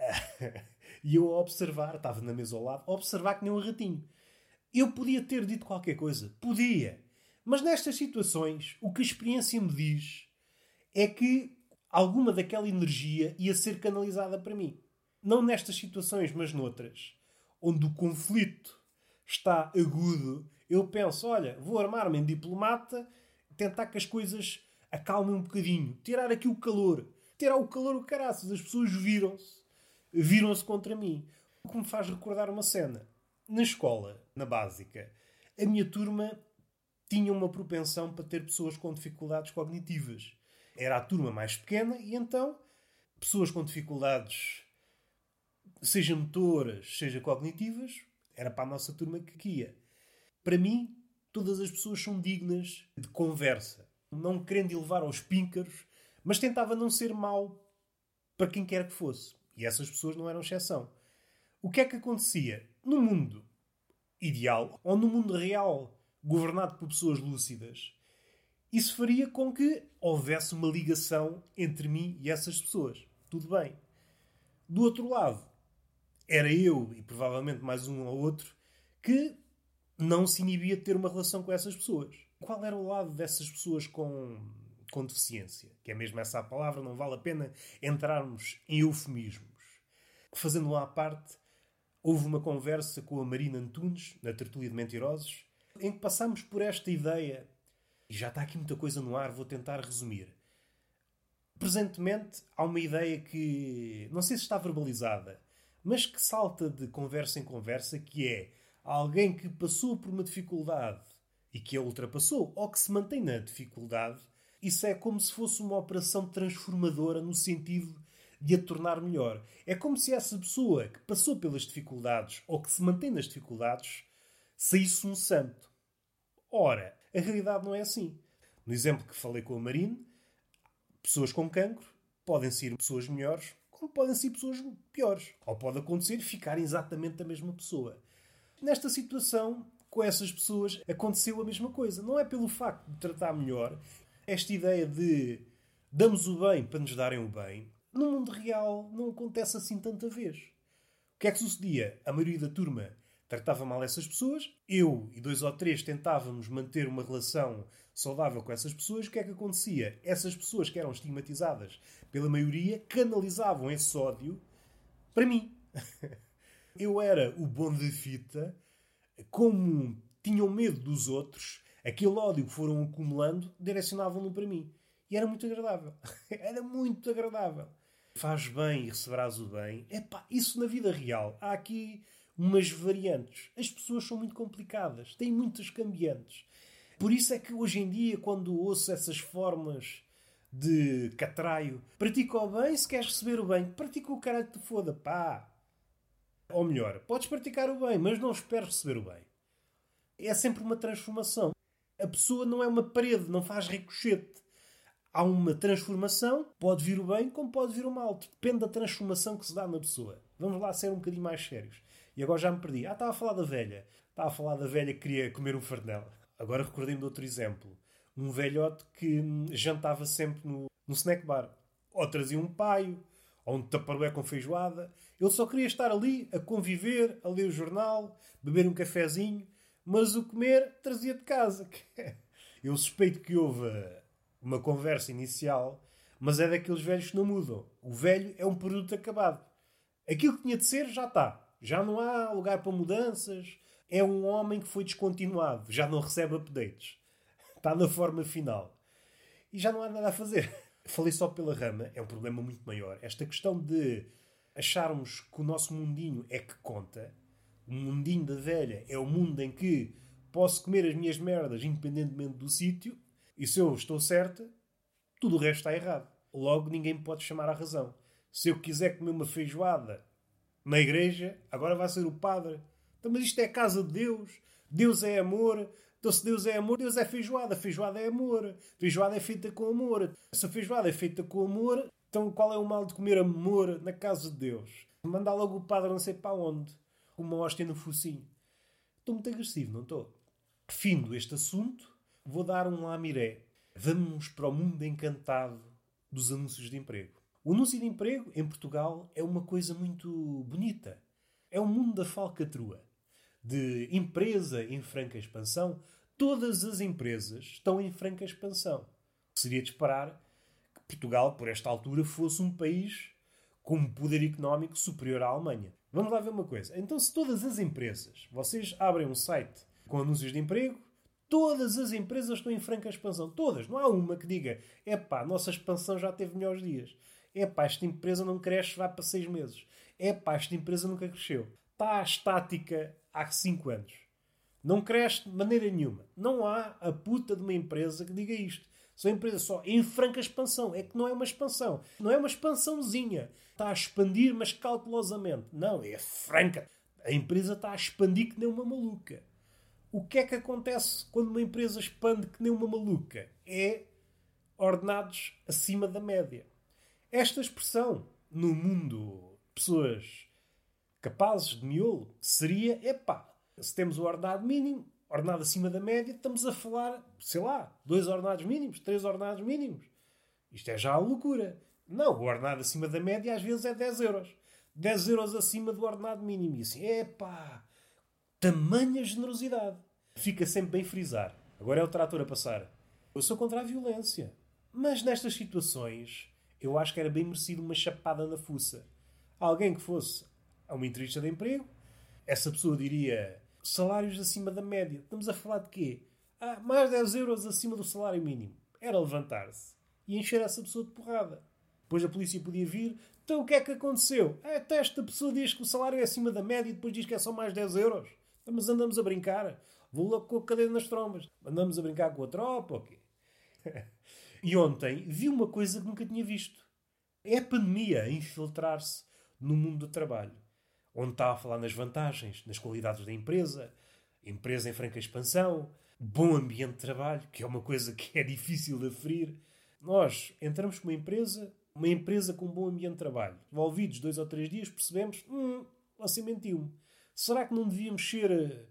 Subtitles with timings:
[1.04, 4.02] e eu a observar, estava na mesa ao lado, a observar que nem um ratinho.
[4.72, 7.04] Eu podia ter dito qualquer coisa, podia.
[7.44, 10.26] Mas nestas situações, o que a experiência me diz
[10.94, 11.54] é que
[11.90, 14.80] alguma daquela energia ia ser canalizada para mim.
[15.22, 17.12] Não nestas situações, mas noutras,
[17.60, 18.80] onde o conflito
[19.26, 23.08] está agudo eu penso, olha, vou armar-me em diplomata,
[23.56, 27.06] tentar que as coisas acalmem um bocadinho, tirar aqui o calor.
[27.38, 28.50] Tirar o calor o caraças.
[28.50, 29.62] As pessoas viram-se.
[30.12, 31.28] Viram-se contra mim.
[31.62, 33.06] O que me faz recordar uma cena.
[33.48, 35.10] Na escola, na básica,
[35.58, 36.38] a minha turma
[37.08, 40.36] tinha uma propensão para ter pessoas com dificuldades cognitivas.
[40.76, 42.58] Era a turma mais pequena e então
[43.18, 44.62] pessoas com dificuldades,
[45.82, 48.02] seja motoras, seja cognitivas,
[48.34, 49.77] era para a nossa turma que ia.
[50.48, 50.96] Para mim,
[51.30, 53.86] todas as pessoas são dignas de conversa.
[54.10, 55.84] Não querendo elevar aos píncaros,
[56.24, 57.62] mas tentava não ser mau
[58.34, 59.36] para quem quer que fosse.
[59.54, 60.90] E essas pessoas não eram exceção.
[61.60, 62.66] O que é que acontecia?
[62.82, 63.44] No mundo
[64.18, 67.92] ideal, ou no mundo real, governado por pessoas lúcidas,
[68.72, 73.06] isso faria com que houvesse uma ligação entre mim e essas pessoas.
[73.28, 73.76] Tudo bem.
[74.66, 75.46] Do outro lado,
[76.26, 78.56] era eu e provavelmente mais um ou outro
[79.02, 79.36] que
[79.98, 82.14] não se inibia de ter uma relação com essas pessoas.
[82.38, 84.38] Qual era o lado dessas pessoas com,
[84.92, 85.70] com deficiência?
[85.82, 89.48] Que é mesmo essa a palavra, não vale a pena entrarmos em eufemismos.
[90.34, 91.36] Fazendo lá à parte,
[92.02, 95.44] houve uma conversa com a Marina Antunes, na Tertulia de Mentirosos,
[95.80, 97.48] em que passámos por esta ideia,
[98.08, 100.32] e já está aqui muita coisa no ar, vou tentar resumir.
[101.58, 105.40] Presentemente, há uma ideia que não sei se está verbalizada,
[105.82, 108.52] mas que salta de conversa em conversa, que é
[108.94, 111.04] alguém que passou por uma dificuldade
[111.52, 114.20] e que a ultrapassou, ou que se mantém na dificuldade,
[114.62, 117.94] isso é como se fosse uma operação transformadora no sentido
[118.40, 119.44] de a tornar melhor.
[119.66, 124.04] É como se essa pessoa que passou pelas dificuldades ou que se mantém nas dificuldades
[124.56, 125.70] saísse um santo.
[126.50, 128.18] Ora, a realidade não é assim.
[128.66, 130.06] No exemplo que falei com a Marine,
[131.02, 131.86] pessoas com cancro
[132.24, 135.30] podem ser pessoas melhores, como podem ser pessoas piores.
[135.46, 137.98] Ou pode acontecer ficarem exatamente a mesma pessoa.
[138.60, 142.02] Nesta situação, com essas pessoas, aconteceu a mesma coisa.
[142.02, 143.78] Não é pelo facto de tratar melhor,
[144.26, 145.40] esta ideia de
[145.90, 150.08] damos o bem para nos darem o bem, no mundo real não acontece assim tanta
[150.08, 150.36] vez.
[150.36, 152.00] O que é que sucedia?
[152.04, 152.90] A maioria da turma
[153.26, 158.52] tratava mal essas pessoas, eu e dois ou três tentávamos manter uma relação saudável com
[158.52, 159.06] essas pessoas.
[159.06, 159.98] O que é que acontecia?
[160.04, 161.80] Essas pessoas que eram estigmatizadas
[162.12, 164.40] pela maioria canalizavam esse ódio
[165.14, 165.56] para mim.
[166.78, 168.56] eu era o bom de fita,
[169.30, 174.72] como tinham medo dos outros, aquele ódio que foram acumulando direcionavam-no para mim.
[175.10, 175.94] E era muito agradável.
[176.30, 177.68] era muito agradável.
[178.14, 179.86] Faz bem e receberás o bem.
[179.90, 181.38] Epá, isso na vida real.
[181.40, 182.04] Há aqui
[182.36, 183.50] umas variantes.
[183.56, 186.44] As pessoas são muito complicadas, têm muitas cambiantes.
[186.98, 190.02] Por isso é que hoje em dia, quando ouço essas formas
[190.52, 194.66] de catraio, pratica o bem se queres receber o bem, pratica o caralho que te
[194.66, 195.47] foda, pá.
[196.52, 199.22] Ou melhor, podes praticar o bem, mas não esperes receber o bem.
[200.18, 201.52] É sempre uma transformação.
[202.00, 204.42] A pessoa não é uma parede, não faz ricochete.
[205.12, 208.14] Há uma transformação, pode vir o bem como pode vir o mal.
[208.14, 210.22] Depende da transformação que se dá na pessoa.
[210.38, 211.82] Vamos lá ser um bocadinho mais sérios.
[212.16, 212.86] E agora já me perdi.
[212.86, 213.86] Ah, estava a falar da velha.
[214.10, 216.04] Estava a falar da velha que queria comer um farnel.
[216.38, 217.76] Agora recordei-me de outro exemplo.
[218.16, 221.50] Um velhote que hum, jantava sempre no, no snack bar.
[221.92, 222.98] Ou trazia um paio,
[223.44, 224.92] ou um taparoé com feijoada.
[225.20, 229.46] Ele só queria estar ali a conviver, a ler o jornal, beber um cafezinho,
[229.84, 231.68] mas o comer trazia de casa.
[232.62, 233.68] Eu suspeito que houve
[234.40, 235.82] uma conversa inicial,
[236.18, 237.66] mas é daqueles velhos que não mudam.
[237.80, 239.44] O velho é um produto acabado.
[240.08, 241.44] Aquilo que tinha de ser já está.
[241.60, 243.58] Já não há lugar para mudanças.
[243.90, 245.70] É um homem que foi descontinuado.
[245.70, 246.98] Já não recebe updates.
[247.56, 248.76] Está na forma final.
[249.52, 250.52] E já não há nada a fazer.
[250.84, 251.90] Falei só pela rama.
[251.94, 252.98] É um problema muito maior.
[253.02, 254.06] Esta questão de
[254.58, 257.14] acharmos que o nosso mundinho é que conta.
[257.66, 259.94] O mundinho da velha é o mundo em que
[260.32, 262.98] posso comer as minhas merdas independentemente do sítio
[263.38, 264.50] e se eu estou certa,
[265.20, 266.10] tudo o resto está errado.
[266.34, 267.94] Logo, ninguém me pode chamar à razão.
[268.32, 270.04] Se eu quiser comer uma feijoada
[270.64, 272.60] na igreja, agora vai ser o padre.
[272.98, 274.30] Então, mas isto é a casa de Deus.
[274.68, 275.70] Deus é amor.
[276.00, 277.54] Então, se Deus é amor, Deus é feijoada.
[277.54, 278.56] Feijoada é amor.
[278.76, 280.12] Feijoada é feita com amor.
[280.34, 283.80] Se a feijoada é feita com amor, então qual é o mal de comer amor
[283.82, 284.86] na casa de Deus?
[285.02, 286.72] Mandar logo o padre não sei para onde.
[287.14, 288.26] Com uma hóstia no focinho.
[288.98, 290.14] Estou muito agressivo, não estou?
[290.68, 291.98] Findo este assunto,
[292.30, 293.40] Vou dar um lamiré.
[293.74, 295.58] Vamos para o mundo encantado
[296.12, 297.18] dos anúncios de emprego.
[297.42, 301.02] O anúncio de emprego em Portugal é uma coisa muito bonita.
[301.50, 302.84] É um mundo da falcatrua.
[303.42, 305.82] De empresa em franca expansão,
[306.18, 308.84] todas as empresas estão em franca expansão.
[309.34, 310.27] Seria de esperar que
[310.88, 313.10] Portugal, por esta altura, fosse um país
[313.62, 315.72] com um poder económico superior à Alemanha.
[315.92, 316.76] Vamos lá ver uma coisa.
[316.78, 320.78] Então, se todas as empresas, vocês abrem um site com anúncios de emprego,
[321.28, 323.28] Todas as empresas estão em franca expansão.
[323.28, 323.68] Todas.
[323.68, 326.96] Não há uma que diga: epá, a nossa expansão já teve melhores dias.
[327.34, 329.66] Epá, esta empresa não cresce, vai para seis meses.
[329.98, 331.46] Epá, esta empresa nunca cresceu.
[331.72, 333.92] Está estática há cinco anos.
[334.64, 336.04] Não cresce de maneira nenhuma.
[336.16, 338.66] Não há a puta de uma empresa que diga isto.
[338.98, 340.74] São empresas só em franca expansão.
[340.74, 341.84] É que não é uma expansão.
[342.00, 343.30] Não é uma expansãozinha.
[343.52, 345.46] Está a expandir, mas cautelosamente.
[345.52, 346.68] Não, é franca.
[347.04, 349.22] A empresa está a expandir que nem uma maluca.
[349.92, 353.30] O que é que acontece quando uma empresa expande que nem uma maluca?
[353.46, 353.84] É
[354.56, 356.44] ordenados acima da média.
[357.12, 360.28] Esta expressão, no mundo pessoas
[361.00, 366.44] capazes de miolo, seria: epá, se temos o ordenado mínimo, ordenado acima da média, estamos
[366.44, 369.86] a falar, sei lá, dois ordenados mínimos, três ordenados mínimos.
[370.52, 371.60] Isto é já a loucura.
[371.88, 374.28] Não, o ordenado acima da média às vezes é 10 euros.
[374.74, 376.58] 10 euros acima do ordenado mínimo.
[376.58, 377.64] E assim, epá,
[378.38, 379.76] tamanha generosidade.
[380.16, 381.34] Fica sempre bem frisar.
[381.58, 382.70] Agora é o trator a passar.
[383.14, 384.32] Eu sou contra a violência.
[384.72, 388.86] Mas nestas situações, eu acho que era bem merecido uma chapada na fuça.
[389.40, 390.24] Alguém que fosse
[390.66, 391.66] a uma entrevista de emprego,
[392.26, 393.40] essa pessoa diria
[393.72, 394.98] salários acima da média.
[394.98, 396.02] Estamos a falar de quê?
[396.40, 398.54] Ah, mais 10 euros acima do salário mínimo.
[398.80, 399.74] Era levantar-se
[400.06, 401.42] e encher essa pessoa de porrada.
[401.82, 403.00] Depois a polícia podia vir.
[403.24, 404.38] Então o que é que aconteceu?
[404.42, 407.06] Ah, até esta pessoa diz que o salário é acima da média e depois diz
[407.06, 408.08] que é só mais 10 euros.
[408.42, 409.60] Então, mas andamos a brincar.
[409.92, 411.28] Vou logo com a cadeira nas trombas.
[411.44, 412.98] Andamos a brincar com a tropa quê?
[414.42, 416.66] e ontem vi uma coisa que nunca tinha visto.
[417.24, 419.04] É a pandemia a infiltrar-se
[419.40, 420.32] no mundo do trabalho.
[421.00, 423.72] Onde está a falar nas vantagens, nas qualidades da empresa,
[424.20, 428.80] empresa em franca expansão, bom ambiente de trabalho, que é uma coisa que é difícil
[428.80, 429.36] de aferir.
[429.80, 433.38] Nós entramos com uma empresa, uma empresa com um bom ambiente de trabalho.
[433.52, 435.64] Envolvidos dois ou três dias, percebemos, hum,
[435.96, 436.68] você mentiu-me.
[437.14, 438.66] Será que não devíamos ser uh,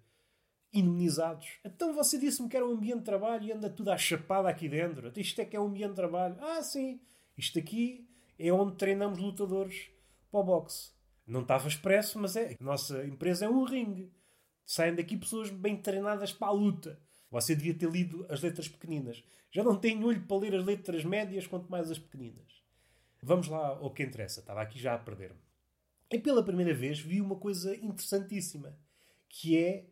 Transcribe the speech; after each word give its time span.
imunizados? 0.74 1.48
Então 1.64 1.94
você 1.94 2.20
disse-me 2.20 2.50
que 2.50 2.58
era 2.58 2.68
um 2.68 2.72
ambiente 2.72 3.00
de 3.00 3.06
trabalho 3.06 3.46
e 3.46 3.54
anda 3.54 3.70
tudo 3.70 3.90
à 3.90 3.98
chapada 3.98 4.50
aqui 4.50 4.68
dentro. 4.68 5.08
Até 5.08 5.22
isto 5.22 5.40
é 5.40 5.46
que 5.46 5.56
é 5.56 5.62
um 5.62 5.68
ambiente 5.68 5.92
de 5.92 5.96
trabalho. 5.96 6.36
Ah, 6.42 6.62
sim. 6.62 7.00
Isto 7.38 7.58
aqui 7.58 8.06
é 8.38 8.52
onde 8.52 8.76
treinamos 8.76 9.18
lutadores 9.18 9.90
para 10.30 10.42
o 10.42 10.44
boxe. 10.44 10.97
Não 11.28 11.42
estava 11.42 11.68
expresso, 11.68 12.18
mas 12.18 12.36
é. 12.36 12.56
A 12.60 12.64
nossa 12.64 13.06
empresa 13.06 13.46
é 13.46 13.50
um 13.50 13.66
ringue. 13.66 14.12
Saem 14.66 14.96
daqui 14.96 15.18
pessoas 15.18 15.50
bem 15.50 15.76
treinadas 15.76 16.32
para 16.32 16.48
a 16.48 16.52
luta. 16.52 17.00
Você 17.30 17.56
devia 17.56 17.74
ter 17.74 17.90
lido 17.90 18.26
as 18.30 18.42
letras 18.42 18.68
pequeninas. 18.70 19.24
Já 19.52 19.64
não 19.64 19.78
tenho 19.78 20.06
olho 20.06 20.26
para 20.26 20.38
ler 20.38 20.56
as 20.56 20.66
letras 20.66 21.04
médias, 21.04 21.46
quanto 21.46 21.70
mais 21.70 21.92
as 21.92 22.00
pequeninas. 22.00 22.64
Vamos 23.22 23.48
lá 23.48 23.68
ao 23.68 23.94
que 23.94 24.04
interessa. 24.04 24.40
Estava 24.40 24.62
aqui 24.62 24.80
já 24.80 24.94
a 24.94 24.98
perder-me. 24.98 25.40
E 26.10 26.18
pela 26.18 26.44
primeira 26.44 26.74
vez 26.74 27.00
vi 27.00 27.20
uma 27.20 27.36
coisa 27.36 27.76
interessantíssima, 27.76 28.78
que 29.28 29.58
é 29.58 29.86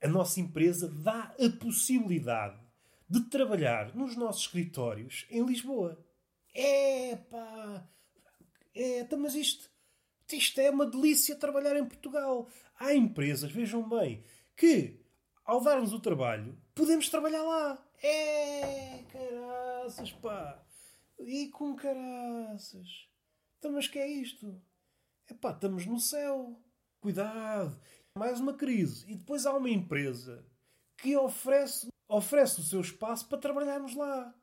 a 0.00 0.06
nossa 0.06 0.38
empresa 0.38 0.88
dá 0.88 1.34
a 1.40 1.50
possibilidade 1.58 2.60
de 3.08 3.20
trabalhar 3.22 3.94
nos 3.94 4.16
nossos 4.16 4.42
escritórios 4.42 5.26
em 5.30 5.44
Lisboa. 5.44 5.98
É, 6.54 7.18
então, 8.74 9.18
mas 9.18 9.34
isto, 9.34 9.68
isto 10.32 10.60
é 10.60 10.70
uma 10.70 10.86
delícia 10.86 11.36
trabalhar 11.36 11.76
em 11.76 11.84
Portugal. 11.84 12.48
Há 12.78 12.94
empresas, 12.94 13.50
vejam 13.50 13.88
bem, 13.88 14.24
que 14.56 15.00
ao 15.44 15.62
dar-nos 15.62 15.92
o 15.92 16.00
trabalho, 16.00 16.58
podemos 16.74 17.08
trabalhar 17.08 17.42
lá. 17.42 17.86
É, 18.02 19.02
caraças, 19.12 20.12
pá. 20.12 20.62
E 21.18 21.48
com 21.48 21.74
caraças. 21.76 23.08
Então, 23.58 23.72
mas 23.72 23.86
que 23.86 23.98
é 23.98 24.08
isto? 24.08 24.60
Epá, 25.30 25.50
estamos 25.52 25.86
no 25.86 25.98
céu. 25.98 26.60
Cuidado. 27.00 27.78
Mais 28.16 28.40
uma 28.40 28.54
crise. 28.54 29.10
E 29.10 29.14
depois 29.14 29.46
há 29.46 29.54
uma 29.54 29.70
empresa 29.70 30.44
que 30.96 31.16
oferece, 31.16 31.88
oferece 32.08 32.60
o 32.60 32.64
seu 32.64 32.80
espaço 32.80 33.28
para 33.28 33.38
trabalharmos 33.38 33.94
lá. 33.94 34.34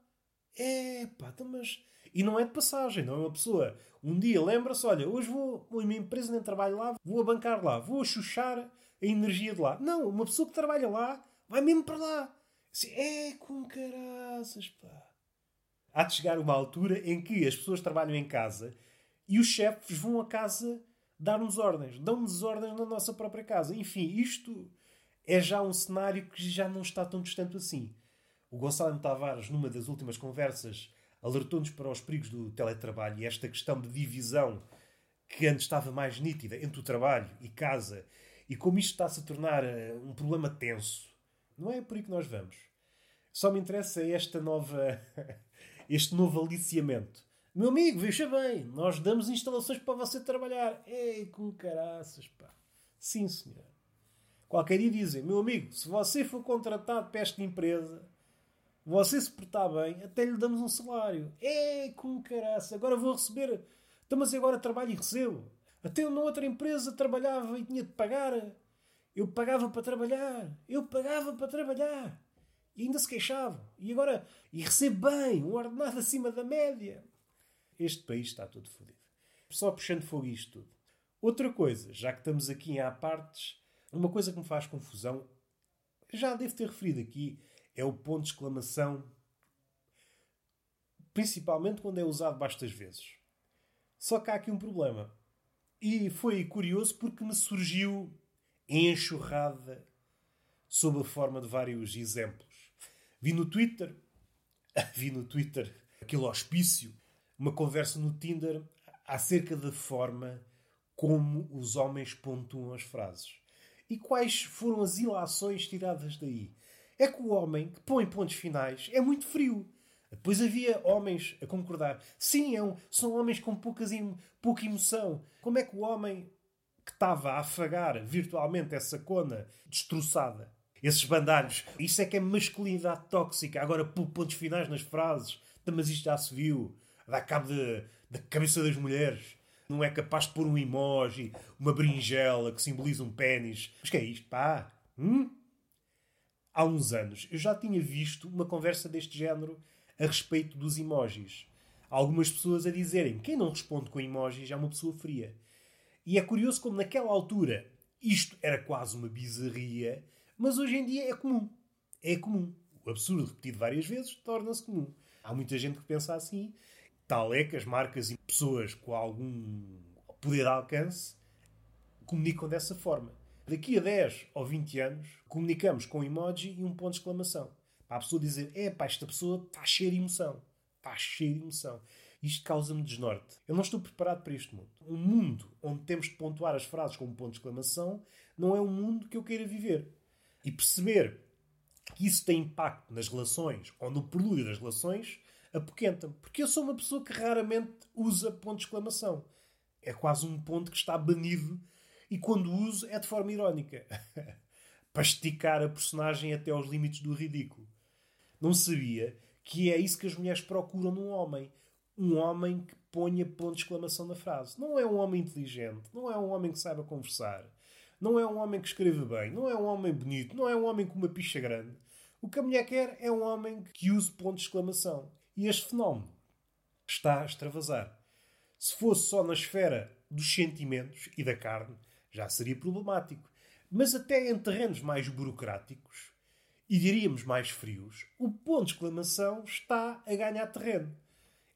Epá, 0.56 1.30
então, 1.30 1.48
mas... 1.48 1.84
E 2.13 2.24
não 2.24 2.39
é 2.39 2.45
de 2.45 2.52
passagem, 2.52 3.06
não 3.06 3.13
é 3.13 3.17
uma 3.17 3.32
pessoa. 3.32 3.78
Um 4.04 4.19
dia 4.19 4.43
lembra-se, 4.43 4.86
olha, 4.86 5.08
hoje 5.08 5.30
vou 5.30 5.67
a 5.69 5.76
uma 5.76 5.93
empresa 5.93 6.32
nem 6.32 6.41
trabalho 6.41 6.78
lá, 6.78 6.95
vou 7.04 7.21
a 7.21 7.24
bancar 7.24 7.63
lá, 7.63 7.80
vou 7.80 8.04
chuchar 8.04 8.60
a 8.60 8.69
energia 9.06 9.54
de 9.54 9.62
lá. 9.62 9.80
Não, 9.80 10.08
uma 10.08 10.26
pessoa 10.26 10.47
que 10.47 10.54
trabalha 10.54 10.89
lá 10.89 11.24
vai 11.47 11.62
mesmo 11.62 11.84
para 11.84 11.97
lá. 11.97 12.36
Assim, 12.74 12.89
é 12.91 13.34
com 13.36 13.65
caraças, 13.65 14.67
pá. 14.69 15.12
Há 15.93 16.04
de 16.04 16.15
chegar 16.15 16.39
uma 16.39 16.54
altura 16.54 17.00
em 17.00 17.21
que 17.21 17.45
as 17.45 17.56
pessoas 17.56 17.82
trabalham 17.82 18.15
em 18.15 18.28
casa 18.28 18.76
e 19.28 19.39
os 19.39 19.47
chefes 19.47 19.97
vão 19.97 20.21
a 20.21 20.26
casa 20.26 20.82
dar-nos 21.19 21.58
ordens, 21.58 22.00
dão-nos 22.00 22.41
ordens 22.41 22.78
na 22.78 22.86
nossa 22.86 23.13
própria 23.13 23.43
casa. 23.43 23.76
Enfim, 23.76 24.08
isto 24.19 24.71
é 25.26 25.39
já 25.39 25.62
um 25.62 25.74
cenário 25.74 26.30
que 26.30 26.50
já 26.50 26.67
não 26.67 26.82
está 26.82 27.06
tão 27.06 27.21
distante 27.21 27.58
assim. 27.58 27.93
O 28.50 28.58
Gonçalo 28.58 29.00
Tavares, 29.00 29.50
numa 29.50 29.69
das 29.69 29.88
últimas 29.88 30.17
conversas, 30.17 30.93
alertou-nos 31.21 31.69
para 31.69 31.89
os 31.89 32.01
perigos 32.01 32.29
do 32.29 32.51
teletrabalho 32.51 33.19
e 33.19 33.25
esta 33.25 33.47
questão 33.47 33.79
de 33.79 33.89
divisão 33.89 34.62
que 35.27 35.47
antes 35.47 35.63
estava 35.63 35.91
mais 35.91 36.19
nítida 36.19 36.57
entre 36.57 36.79
o 36.79 36.84
trabalho 36.84 37.29
e 37.39 37.49
casa 37.49 38.05
e 38.49 38.55
como 38.55 38.79
isto 38.79 38.91
está 38.91 39.05
a 39.05 39.10
se 39.10 39.23
tornar 39.23 39.63
eh, 39.63 39.93
um 40.03 40.13
problema 40.13 40.49
tenso. 40.49 41.10
Não 41.57 41.71
é 41.71 41.81
por 41.81 41.95
aí 41.95 42.03
que 42.03 42.10
nós 42.10 42.27
vamos. 42.27 42.57
Só 43.31 43.49
me 43.51 43.60
interessa 43.60 44.03
esta 44.03 44.41
nova, 44.41 45.01
este 45.88 46.13
novo 46.15 46.45
aliciamento. 46.45 47.23
Meu 47.53 47.69
amigo, 47.69 47.99
veja 47.99 48.27
bem, 48.27 48.65
nós 48.65 48.99
damos 48.99 49.29
instalações 49.29 49.79
para 49.79 49.93
você 49.93 50.19
trabalhar. 50.21 50.81
Ei, 50.86 51.27
com 51.27 51.51
caraças, 51.53 52.27
pá. 52.27 52.53
Sim, 52.97 53.27
senhor. 53.27 53.65
Qualquer 54.49 54.79
dia 54.79 54.91
dizem, 54.91 55.23
meu 55.23 55.39
amigo, 55.39 55.71
se 55.71 55.88
você 55.88 56.25
for 56.25 56.43
contratado 56.43 57.10
para 57.10 57.21
esta 57.21 57.41
empresa, 57.41 58.05
você 58.86 59.22
se 59.22 59.32
portar 59.32 59.70
bem, 59.72 60.04
até 60.04 60.26
lhe 60.26 60.38
damos 60.38 60.62
um 60.62 60.67
salário. 60.67 61.32
Ei, 61.39 61.91
com 61.94 62.22
caraças, 62.22 62.74
agora 62.74 62.96
vou 62.96 63.13
receber. 63.13 63.63
Então, 64.06 64.17
mas 64.17 64.34
agora 64.34 64.60
trabalho 64.60 64.91
e 64.91 64.96
recebo. 64.96 65.44
Até 65.84 66.04
eu 66.04 66.12
na 66.12 66.22
outra 66.22 66.46
empresa 66.46 66.91
trabalhava 66.91 67.58
e 67.58 67.63
tinha 67.63 67.84
de 67.84 67.91
pagar. 67.91 68.34
Eu 69.15 69.28
pagava 69.28 69.70
para 69.70 69.82
trabalhar. 69.82 70.58
Eu 70.67 70.86
pagava 70.88 71.34
para 71.34 71.48
trabalhar. 71.48 72.22
E 72.76 72.84
ainda 72.84 73.00
se 73.00 73.08
queixavam. 73.08 73.65
E 73.78 73.91
agora, 73.91 74.28
e 74.52 74.62
recebo 74.62 75.10
bem, 75.10 75.44
um 75.44 75.54
ordenado 75.54 76.00
acima 76.00 76.32
da 76.32 76.44
média. 76.44 77.04
Este 77.78 78.04
país 78.04 78.28
está 78.28 78.48
todo 78.48 78.70
fodido. 78.70 79.00
Só 79.50 79.72
puxando 79.72 80.02
fogo 80.02 80.26
isto 80.26 80.60
tudo. 80.60 80.70
Outra 81.22 81.52
coisa, 81.52 81.94
já 81.94 82.12
que 82.12 82.20
estamos 82.20 82.50
aqui 82.50 82.74
em 82.74 82.80
apartes, 82.80 83.62
uma 83.91 84.10
coisa 84.10 84.32
que 84.32 84.39
me 84.39 84.46
faz 84.46 84.65
confusão, 84.65 85.28
já 86.13 86.36
devo 86.36 86.56
ter 86.56 86.67
referido 86.67 87.00
aqui, 87.00 87.39
é 87.75 87.84
o 87.84 87.93
ponto 87.93 88.23
de 88.23 88.29
exclamação, 88.29 89.03
principalmente 91.13 91.81
quando 91.81 91.99
é 91.99 92.03
usado 92.03 92.38
bastas 92.38 92.71
vezes. 92.71 93.15
Só 93.97 94.19
que 94.19 94.31
há 94.31 94.36
aqui 94.36 94.49
um 94.49 94.57
problema. 94.57 95.13
E 95.81 96.10
foi 96.10 96.43
curioso 96.45 96.97
porque 96.97 97.23
me 97.23 97.34
surgiu 97.34 98.12
enxurrada 98.67 99.86
sob 100.67 101.01
a 101.01 101.03
forma 101.03 101.41
de 101.41 101.47
vários 101.47 101.95
exemplos. 101.95 102.73
Vi 103.19 103.34
no 103.34 103.45
Twitter, 103.45 103.95
vi 104.95 105.12
no 105.12 105.25
Twitter 105.25 105.75
aquele 106.01 106.23
hospício 106.23 106.95
uma 107.38 107.53
conversa 107.53 107.99
no 107.99 108.17
Tinder 108.17 108.63
acerca 109.05 109.57
da 109.57 109.71
forma 109.71 110.41
como 110.95 111.49
os 111.51 111.75
homens 111.75 112.13
pontuam 112.13 112.73
as 112.73 112.84
frases. 112.84 113.36
E 113.89 113.97
quais 113.97 114.43
foram 114.43 114.81
as 114.81 114.97
ilações 114.97 115.67
tiradas 115.67 116.17
daí? 116.17 116.55
É 117.02 117.08
que 117.08 117.20
o 117.20 117.30
homem 117.30 117.70
que 117.70 117.80
põe 117.82 118.06
pontos 118.06 118.36
finais 118.36 118.88
é 118.94 119.02
muito 119.02 119.26
frio. 119.26 119.68
Depois 120.12 120.40
havia 120.40 120.80
homens 120.84 121.36
a 121.42 121.48
concordar. 121.48 122.00
Sim, 122.20 122.56
é 122.56 122.62
um, 122.62 122.76
são 122.92 123.14
homens 123.14 123.40
com 123.40 123.56
poucas, 123.56 123.90
pouca 124.40 124.64
emoção. 124.64 125.26
Como 125.42 125.58
é 125.58 125.64
que 125.64 125.76
o 125.76 125.80
homem 125.80 126.30
que 126.86 126.92
estava 126.92 127.32
a 127.32 127.40
afagar 127.40 128.06
virtualmente 128.06 128.76
essa 128.76 129.00
cona 129.00 129.48
destroçada, 129.66 130.54
esses 130.84 131.04
bandalhos, 131.06 131.66
isso 131.80 132.04
é 132.04 132.06
que 132.06 132.18
é 132.18 132.20
masculinidade 132.20 133.10
tóxica. 133.10 133.60
Agora, 133.60 133.84
pontos 133.84 134.36
finais 134.36 134.70
nas 134.70 134.82
frases. 134.82 135.42
Mas 135.66 135.90
isto 135.90 136.04
já 136.04 136.18
se 136.18 136.36
viu 136.36 136.76
dá 137.08 137.20
cabo 137.20 137.50
da 138.10 138.20
cabeça 138.30 138.62
das 138.62 138.76
mulheres. 138.76 139.36
Não 139.68 139.84
é 139.84 139.90
capaz 139.90 140.28
de 140.28 140.34
pôr 140.34 140.46
um 140.46 140.58
emoji, 140.58 141.32
uma 141.60 141.74
berinjela 141.74 142.52
que 142.52 142.62
simboliza 142.62 143.04
um 143.04 143.12
pênis. 143.12 143.74
Mas 143.82 143.90
que 143.90 143.98
é 143.98 144.04
isto, 144.04 144.28
pá? 144.28 144.72
Hum? 145.00 145.40
Há 146.54 146.66
uns 146.66 146.94
anos 146.94 147.28
eu 147.32 147.38
já 147.38 147.56
tinha 147.56 147.82
visto 147.82 148.28
uma 148.28 148.46
conversa 148.46 148.90
deste 148.90 149.18
género 149.18 149.60
a 150.00 150.06
respeito 150.06 150.58
dos 150.58 150.78
emojis. 150.78 151.48
algumas 151.90 152.32
pessoas 152.32 152.66
a 152.66 152.72
dizerem 152.72 153.20
quem 153.20 153.36
não 153.36 153.50
responde 153.50 153.90
com 153.90 154.00
emojis 154.00 154.50
é 154.50 154.56
uma 154.56 154.70
pessoa 154.70 154.94
fria. 154.94 155.36
E 156.06 156.18
é 156.18 156.22
curioso 156.22 156.62
como 156.62 156.78
naquela 156.78 157.12
altura 157.12 157.66
isto 158.02 158.38
era 158.42 158.58
quase 158.58 158.98
uma 158.98 159.08
bizarria, 159.08 160.04
mas 160.38 160.58
hoje 160.58 160.76
em 160.76 160.86
dia 160.86 161.10
é 161.10 161.16
comum. 161.16 161.50
É 162.02 162.16
comum. 162.16 162.54
O 162.84 162.90
absurdo 162.90 163.26
repetido 163.26 163.60
várias 163.60 163.86
vezes 163.86 164.16
torna-se 164.16 164.64
comum. 164.64 164.92
Há 165.24 165.34
muita 165.34 165.58
gente 165.58 165.78
que 165.78 165.84
pensa 165.84 166.16
assim 166.16 166.54
Tal 167.12 167.34
é 167.34 167.44
que 167.44 167.58
as 167.58 167.66
marcas 167.66 168.10
e 168.10 168.18
pessoas 168.18 168.74
com 168.74 168.96
algum 168.96 169.62
poder 170.22 170.44
de 170.44 170.48
alcance 170.48 171.14
comunicam 172.06 172.48
dessa 172.48 172.74
forma. 172.74 173.12
Daqui 173.47 173.77
a 173.77 173.82
10 173.82 174.27
ou 174.34 174.45
20 174.45 174.80
anos, 174.80 175.10
comunicamos 175.27 175.86
com 175.86 176.04
emoji 176.04 176.56
e 176.58 176.63
um 176.63 176.75
ponto 176.75 176.93
de 176.93 176.99
exclamação. 176.99 177.51
Para 177.88 177.97
a 177.97 177.99
pessoa 177.99 178.21
dizer, 178.21 178.51
é 178.54 178.69
pá, 178.69 178.86
esta 178.86 179.06
pessoa 179.06 179.45
está 179.47 179.65
cheia 179.65 179.91
de 179.91 179.97
emoção. 179.97 180.41
Está 180.77 180.95
cheia 180.95 181.34
de 181.34 181.39
emoção. 181.39 181.82
Isto 182.21 182.43
causa-me 182.43 182.84
desnorte. 182.84 183.38
Eu 183.47 183.56
não 183.56 183.63
estou 183.63 183.80
preparado 183.80 184.23
para 184.23 184.34
este 184.34 184.56
mundo. 184.56 184.69
Um 184.88 184.95
mundo 184.95 185.51
onde 185.62 185.84
temos 185.84 186.06
de 186.06 186.15
pontuar 186.15 186.56
as 186.56 186.63
frases 186.63 186.95
com 186.95 187.06
um 187.06 187.15
ponto 187.15 187.32
de 187.32 187.39
exclamação 187.39 188.04
não 188.38 188.56
é 188.56 188.62
um 188.62 188.67
mundo 188.67 189.10
que 189.10 189.17
eu 189.17 189.23
queira 189.23 189.45
viver. 189.45 189.91
E 190.45 190.51
perceber 190.51 191.19
que 191.95 192.06
isso 192.06 192.23
tem 192.23 192.41
impacto 192.41 192.93
nas 192.93 193.08
relações 193.08 193.73
ou 193.80 193.89
no 193.89 194.04
prelúdio 194.04 194.45
das 194.45 194.60
relações 194.60 195.19
apoquenta-me. 195.51 196.13
Porque 196.21 196.43
eu 196.43 196.47
sou 196.47 196.63
uma 196.63 196.75
pessoa 196.75 197.04
que 197.04 197.12
raramente 197.12 197.73
usa 197.95 198.32
ponto 198.32 198.60
de 198.60 198.65
exclamação. 198.65 199.25
É 199.82 199.91
quase 199.91 200.25
um 200.25 200.39
ponto 200.39 200.71
que 200.71 200.77
está 200.77 200.97
banido 200.97 201.60
e 202.12 202.19
quando 202.19 202.54
uso 202.54 202.88
é 202.89 203.00
de 203.00 203.08
forma 203.08 203.32
irónica. 203.32 203.88
para 204.93 205.04
esticar 205.04 205.62
a 205.62 205.69
personagem 205.69 206.34
até 206.34 206.52
aos 206.52 206.67
limites 206.67 207.02
do 207.02 207.13
ridículo. 207.13 207.67
Não 208.39 208.54
sabia 208.54 209.17
que 209.43 209.71
é 209.71 209.78
isso 209.78 209.97
que 209.97 210.08
as 210.08 210.15
mulheres 210.15 210.41
procuram 210.41 210.91
num 210.91 211.10
homem. 211.10 211.52
Um 211.97 212.17
homem 212.17 212.63
que 212.63 212.76
ponha 212.91 213.26
ponto 213.26 213.56
de 213.56 213.62
exclamação 213.62 214.06
na 214.08 214.15
frase. 214.15 214.60
Não 214.60 214.78
é 214.78 214.86
um 214.86 214.97
homem 214.97 215.21
inteligente, 215.21 215.89
não 215.93 216.12
é 216.12 216.17
um 216.17 216.30
homem 216.32 216.52
que 216.52 216.60
saiba 216.60 216.84
conversar, 216.84 217.45
não 218.00 218.19
é 218.19 218.26
um 218.26 218.38
homem 218.38 218.60
que 218.60 218.67
escreva 218.67 219.06
bem, 219.06 219.32
não 219.32 219.50
é 219.50 219.56
um 219.56 219.65
homem 219.65 219.93
bonito, 219.93 220.36
não 220.36 220.50
é 220.50 220.56
um 220.56 220.65
homem 220.65 220.86
com 220.86 220.95
uma 220.95 221.08
picha 221.08 221.39
grande. 221.39 221.78
O 222.21 222.30
que 222.30 222.39
a 222.39 222.43
mulher 222.43 222.65
quer 222.65 222.97
é 223.00 223.12
um 223.12 223.24
homem 223.24 223.63
que 223.74 223.91
use 223.91 224.12
ponto 224.12 224.38
de 224.38 224.43
exclamação. 224.43 225.12
E 225.38 225.47
este 225.47 225.69
fenómeno 225.69 226.12
está 226.88 227.21
a 227.21 227.26
extravasar. 227.26 227.97
Se 228.58 228.76
fosse 228.76 229.10
só 229.10 229.24
na 229.24 229.34
esfera 229.34 229.95
dos 230.10 230.34
sentimentos 230.34 231.10
e 231.17 231.24
da 231.24 231.36
carne, 231.36 231.76
já 232.12 232.28
seria 232.30 232.56
problemático. 232.56 233.30
Mas 233.69 233.95
até 233.95 234.30
em 234.30 234.38
terrenos 234.38 234.82
mais 234.82 235.08
burocráticos, 235.08 236.12
e 236.69 236.78
diríamos 236.78 237.24
mais 237.24 237.50
frios, 237.50 238.06
o 238.19 238.30
ponto 238.30 238.65
de 238.65 238.74
exclamação 238.74 239.43
está 239.43 240.02
a 240.06 240.15
ganhar 240.15 240.47
terreno. 240.47 240.95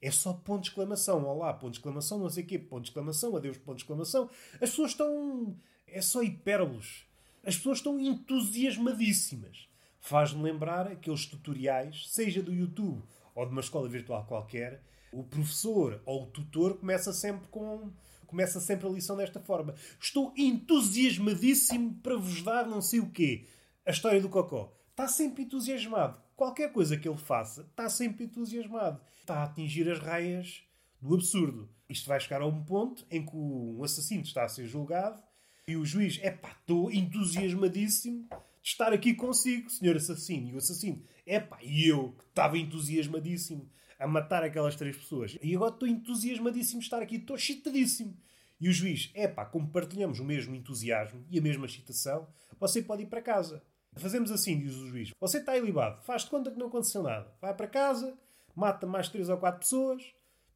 É 0.02 0.12
só 0.12 0.34
ponto 0.34 0.63
de 0.63 0.70
exclamação. 0.70 1.26
Olá, 1.26 1.54
ponto 1.54 1.72
de 1.72 1.78
exclamação, 1.80 2.20
não 2.20 2.30
sei 2.30 2.44
o 2.44 2.48
quê, 2.48 2.60
ponto 2.60 2.84
de 2.84 2.89
exclamação, 2.89 3.36
adeus, 3.36 3.58
ponto 3.58 3.78
de 3.78 3.84
exclamação. 3.84 4.30
As 4.54 4.70
pessoas 4.70 4.91
estão. 4.91 5.58
É 5.88 6.02
só 6.02 6.22
hipérboles. 6.22 7.06
As 7.44 7.56
pessoas 7.58 7.78
estão 7.78 8.00
entusiasmadíssimas. 8.00 9.68
Faz-me 10.00 10.44
lembrar 10.44 10.88
aqueles 10.88 11.26
tutoriais, 11.26 12.12
seja 12.12 12.41
do 12.41 12.54
YouTube 12.54 13.04
ou 13.34 13.46
de 13.46 13.52
uma 13.52 13.62
escola 13.62 13.89
virtual 13.89 14.26
qualquer, 14.26 14.84
o 15.12 15.24
professor 15.24 16.02
ou 16.06 16.24
o 16.24 16.28
tutor 16.28 16.78
começa 16.78 17.12
sempre 17.13 17.48
com 17.48 17.91
começa 18.26 18.60
sempre 18.60 18.88
a 18.88 18.92
lição 18.92 19.16
desta 19.16 19.40
forma. 19.40 19.76
Estou 20.00 20.34
entusiasmadíssimo 20.36 21.96
para 22.04 22.18
vos 22.18 22.42
dar 22.42 22.68
não 22.68 22.82
sei 22.82 23.00
o 23.00 23.10
quê. 23.10 23.46
A 23.86 23.92
história 23.92 24.20
do 24.20 24.30
Cocó. 24.30 24.74
Está 24.92 25.08
sempre 25.08 25.44
entusiasmado. 25.44 26.18
Qualquer 26.36 26.72
coisa 26.72 26.98
que 26.98 27.08
ele 27.08 27.18
faça, 27.18 27.62
está 27.62 27.90
sempre 27.90 28.26
entusiasmado. 28.26 29.00
Está 29.20 29.40
a 29.40 29.44
atingir 29.44 29.90
as 29.90 30.00
raias 30.00 30.64
do 31.02 31.16
absurdo. 31.16 31.70
Isto 31.90 32.08
vai 32.08 32.20
chegar 32.20 32.42
a 32.42 32.46
um 32.46 32.64
ponto 32.64 33.06
em 33.12 33.26
que 33.26 33.36
um 33.36 33.84
assassino 33.84 34.24
está 34.24 34.44
a 34.44 34.50
ser 34.50 34.66
julgado 34.66 35.22
e 35.68 35.76
o 35.76 35.86
juiz, 35.86 36.20
é 36.22 36.30
pá, 36.30 36.56
estou 36.60 36.92
entusiasmadíssimo 36.92 38.28
de 38.30 38.70
estar 38.70 38.94
aqui 38.94 39.16
consigo, 39.16 39.70
senhor 39.70 39.96
assassino. 39.96 40.50
E 40.50 40.54
o 40.54 40.58
assassino, 40.58 41.02
é 41.26 41.40
pá, 41.40 41.58
e 41.64 41.88
eu 41.88 42.14
que 42.18 42.24
estava 42.26 42.58
entusiasmadíssimo 42.58 43.68
a 44.00 44.08
matar 44.08 44.44
aquelas 44.44 44.76
três 44.76 44.96
pessoas. 44.96 45.38
E 45.42 45.56
agora 45.56 45.74
estou 45.74 45.88
entusiasmadíssimo 45.88 46.80
de 46.80 46.86
estar 46.86 47.02
aqui, 47.02 47.16
estou 47.16 47.36
excitadíssimo. 47.36 48.16
E 48.60 48.70
o 48.70 48.74
juiz, 48.74 49.12
é 49.14 49.28
pá, 49.28 49.46
como 49.46 49.70
partilhamos 49.70 50.20
o 50.20 50.26
mesmo 50.26 50.56
entusiasmo 50.56 51.26
e 51.30 51.40
a 51.40 51.42
mesma 51.42 51.66
excitação, 51.66 52.28
você 52.60 52.82
pode 52.82 53.04
ir 53.04 53.08
para 53.08 53.22
casa. 53.22 53.62
Fazemos 53.96 54.32
assim, 54.32 54.60
diz 54.60 54.76
o 54.76 54.88
juiz. 54.88 55.12
Você 55.20 55.40
está 55.40 55.58
ilibado, 55.58 56.02
faz 56.04 56.24
de 56.24 56.30
conta 56.30 56.52
que 56.52 56.58
não 56.58 56.68
aconteceu 56.68 57.02
nada. 57.02 57.34
Vai 57.42 57.54
para 57.54 57.68
casa, 57.68 58.18
mata 58.56 58.86
mais 58.86 59.10
três 59.10 59.30
ou 59.30 59.38
quatro 59.38 59.62
pessoas, 59.62 60.04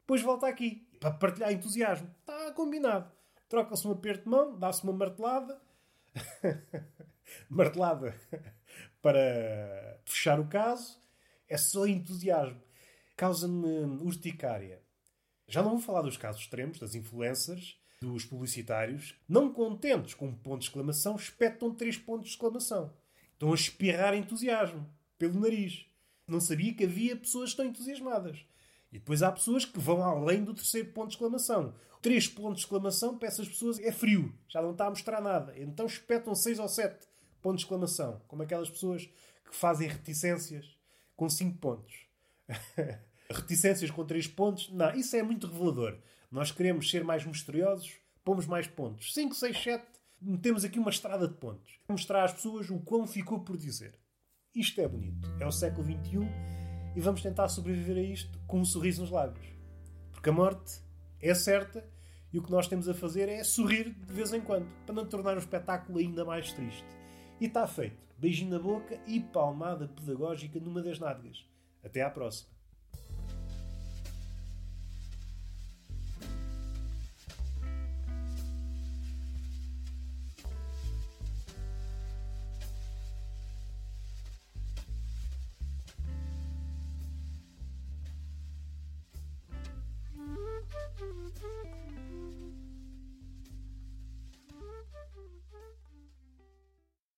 depois 0.00 0.22
volta 0.22 0.46
aqui 0.46 0.86
para 0.98 1.10
partilhar 1.10 1.52
entusiasmo. 1.52 2.10
Está 2.20 2.52
combinado. 2.52 3.10
Troca-se 3.48 3.86
um 3.86 3.92
aperto 3.92 4.24
de 4.24 4.30
mão, 4.30 4.58
dá-se 4.58 4.82
uma 4.84 4.92
martelada. 4.92 5.60
martelada 7.48 8.14
para 9.02 10.00
fechar 10.04 10.38
o 10.40 10.46
caso. 10.46 10.98
É 11.48 11.56
só 11.56 11.86
entusiasmo 11.86 12.60
causa-me 13.20 13.66
urticária. 14.02 14.80
Já 15.46 15.62
não 15.62 15.72
vou 15.72 15.78
falar 15.78 16.00
dos 16.00 16.16
casos 16.16 16.40
extremos, 16.40 16.78
das 16.78 16.94
influencers, 16.94 17.78
dos 18.00 18.24
publicitários, 18.24 19.14
não 19.28 19.52
contentes 19.52 20.14
com 20.14 20.28
um 20.28 20.34
ponto 20.34 20.60
de 20.60 20.68
exclamação, 20.68 21.16
espetam 21.16 21.74
três 21.74 21.98
pontos 21.98 22.28
de 22.28 22.30
exclamação. 22.30 22.94
Estão 23.34 23.52
a 23.52 23.54
espirrar 23.54 24.14
entusiasmo 24.14 24.88
pelo 25.18 25.38
nariz. 25.38 25.84
Não 26.26 26.40
sabia 26.40 26.72
que 26.72 26.84
havia 26.84 27.14
pessoas 27.14 27.52
tão 27.52 27.66
entusiasmadas. 27.66 28.38
E 28.90 28.98
depois 28.98 29.22
há 29.22 29.30
pessoas 29.30 29.66
que 29.66 29.78
vão 29.78 30.02
além 30.02 30.42
do 30.42 30.54
terceiro 30.54 30.90
ponto 30.92 31.08
de 31.08 31.16
exclamação. 31.16 31.74
Três 32.00 32.26
pontos 32.26 32.60
de 32.60 32.64
exclamação 32.64 33.18
para 33.18 33.28
essas 33.28 33.46
pessoas 33.46 33.78
é 33.80 33.92
frio, 33.92 34.34
já 34.48 34.62
não 34.62 34.72
está 34.72 34.86
a 34.86 34.90
mostrar 34.90 35.20
nada. 35.20 35.52
Então 35.58 35.84
espetam 35.84 36.34
seis 36.34 36.58
ou 36.58 36.70
sete 36.70 37.06
pontos 37.42 37.60
de 37.60 37.66
exclamação, 37.66 38.22
como 38.26 38.42
aquelas 38.42 38.70
pessoas 38.70 39.04
que 39.44 39.54
fazem 39.54 39.88
reticências 39.88 40.74
com 41.14 41.28
cinco 41.28 41.58
pontos. 41.58 42.06
reticências 43.30 43.90
com 43.90 44.04
três 44.04 44.26
pontos. 44.26 44.70
Não, 44.70 44.92
isso 44.94 45.16
é 45.16 45.22
muito 45.22 45.46
revelador. 45.46 45.96
Nós 46.30 46.50
queremos 46.50 46.90
ser 46.90 47.04
mais 47.04 47.24
misteriosos, 47.24 47.92
pomos 48.24 48.46
mais 48.46 48.66
pontos. 48.66 49.12
5, 49.14 49.34
6, 49.34 49.62
7, 49.62 49.84
metemos 50.20 50.64
aqui 50.64 50.78
uma 50.78 50.90
estrada 50.90 51.26
de 51.26 51.34
pontos. 51.34 51.78
Mostrar 51.88 52.24
às 52.24 52.32
pessoas 52.32 52.70
o 52.70 52.78
quão 52.80 53.06
ficou 53.06 53.40
por 53.40 53.56
dizer. 53.56 53.94
Isto 54.54 54.80
é 54.80 54.88
bonito. 54.88 55.28
É 55.40 55.46
o 55.46 55.52
século 55.52 55.84
XXI 55.84 56.28
e 56.94 57.00
vamos 57.00 57.22
tentar 57.22 57.48
sobreviver 57.48 57.96
a 57.96 58.02
isto 58.02 58.38
com 58.46 58.60
um 58.60 58.64
sorriso 58.64 59.02
nos 59.02 59.10
lábios. 59.10 59.46
Porque 60.12 60.28
a 60.28 60.32
morte 60.32 60.80
é 61.20 61.34
certa 61.34 61.88
e 62.32 62.38
o 62.38 62.42
que 62.42 62.50
nós 62.50 62.68
temos 62.68 62.88
a 62.88 62.94
fazer 62.94 63.28
é 63.28 63.42
sorrir 63.42 63.90
de 63.90 64.12
vez 64.12 64.32
em 64.32 64.40
quando, 64.40 64.68
para 64.84 64.94
não 64.94 65.06
tornar 65.06 65.36
o 65.36 65.40
espetáculo 65.40 65.98
ainda 65.98 66.24
mais 66.24 66.52
triste. 66.52 66.86
E 67.40 67.46
está 67.46 67.66
feito. 67.66 67.96
Beijinho 68.18 68.50
na 68.50 68.58
boca 68.58 69.00
e 69.06 69.18
palmada 69.18 69.88
pedagógica 69.88 70.60
numa 70.60 70.82
das 70.82 70.98
nádegas. 70.98 71.46
Até 71.82 72.02
à 72.02 72.10
próxima. 72.10 72.59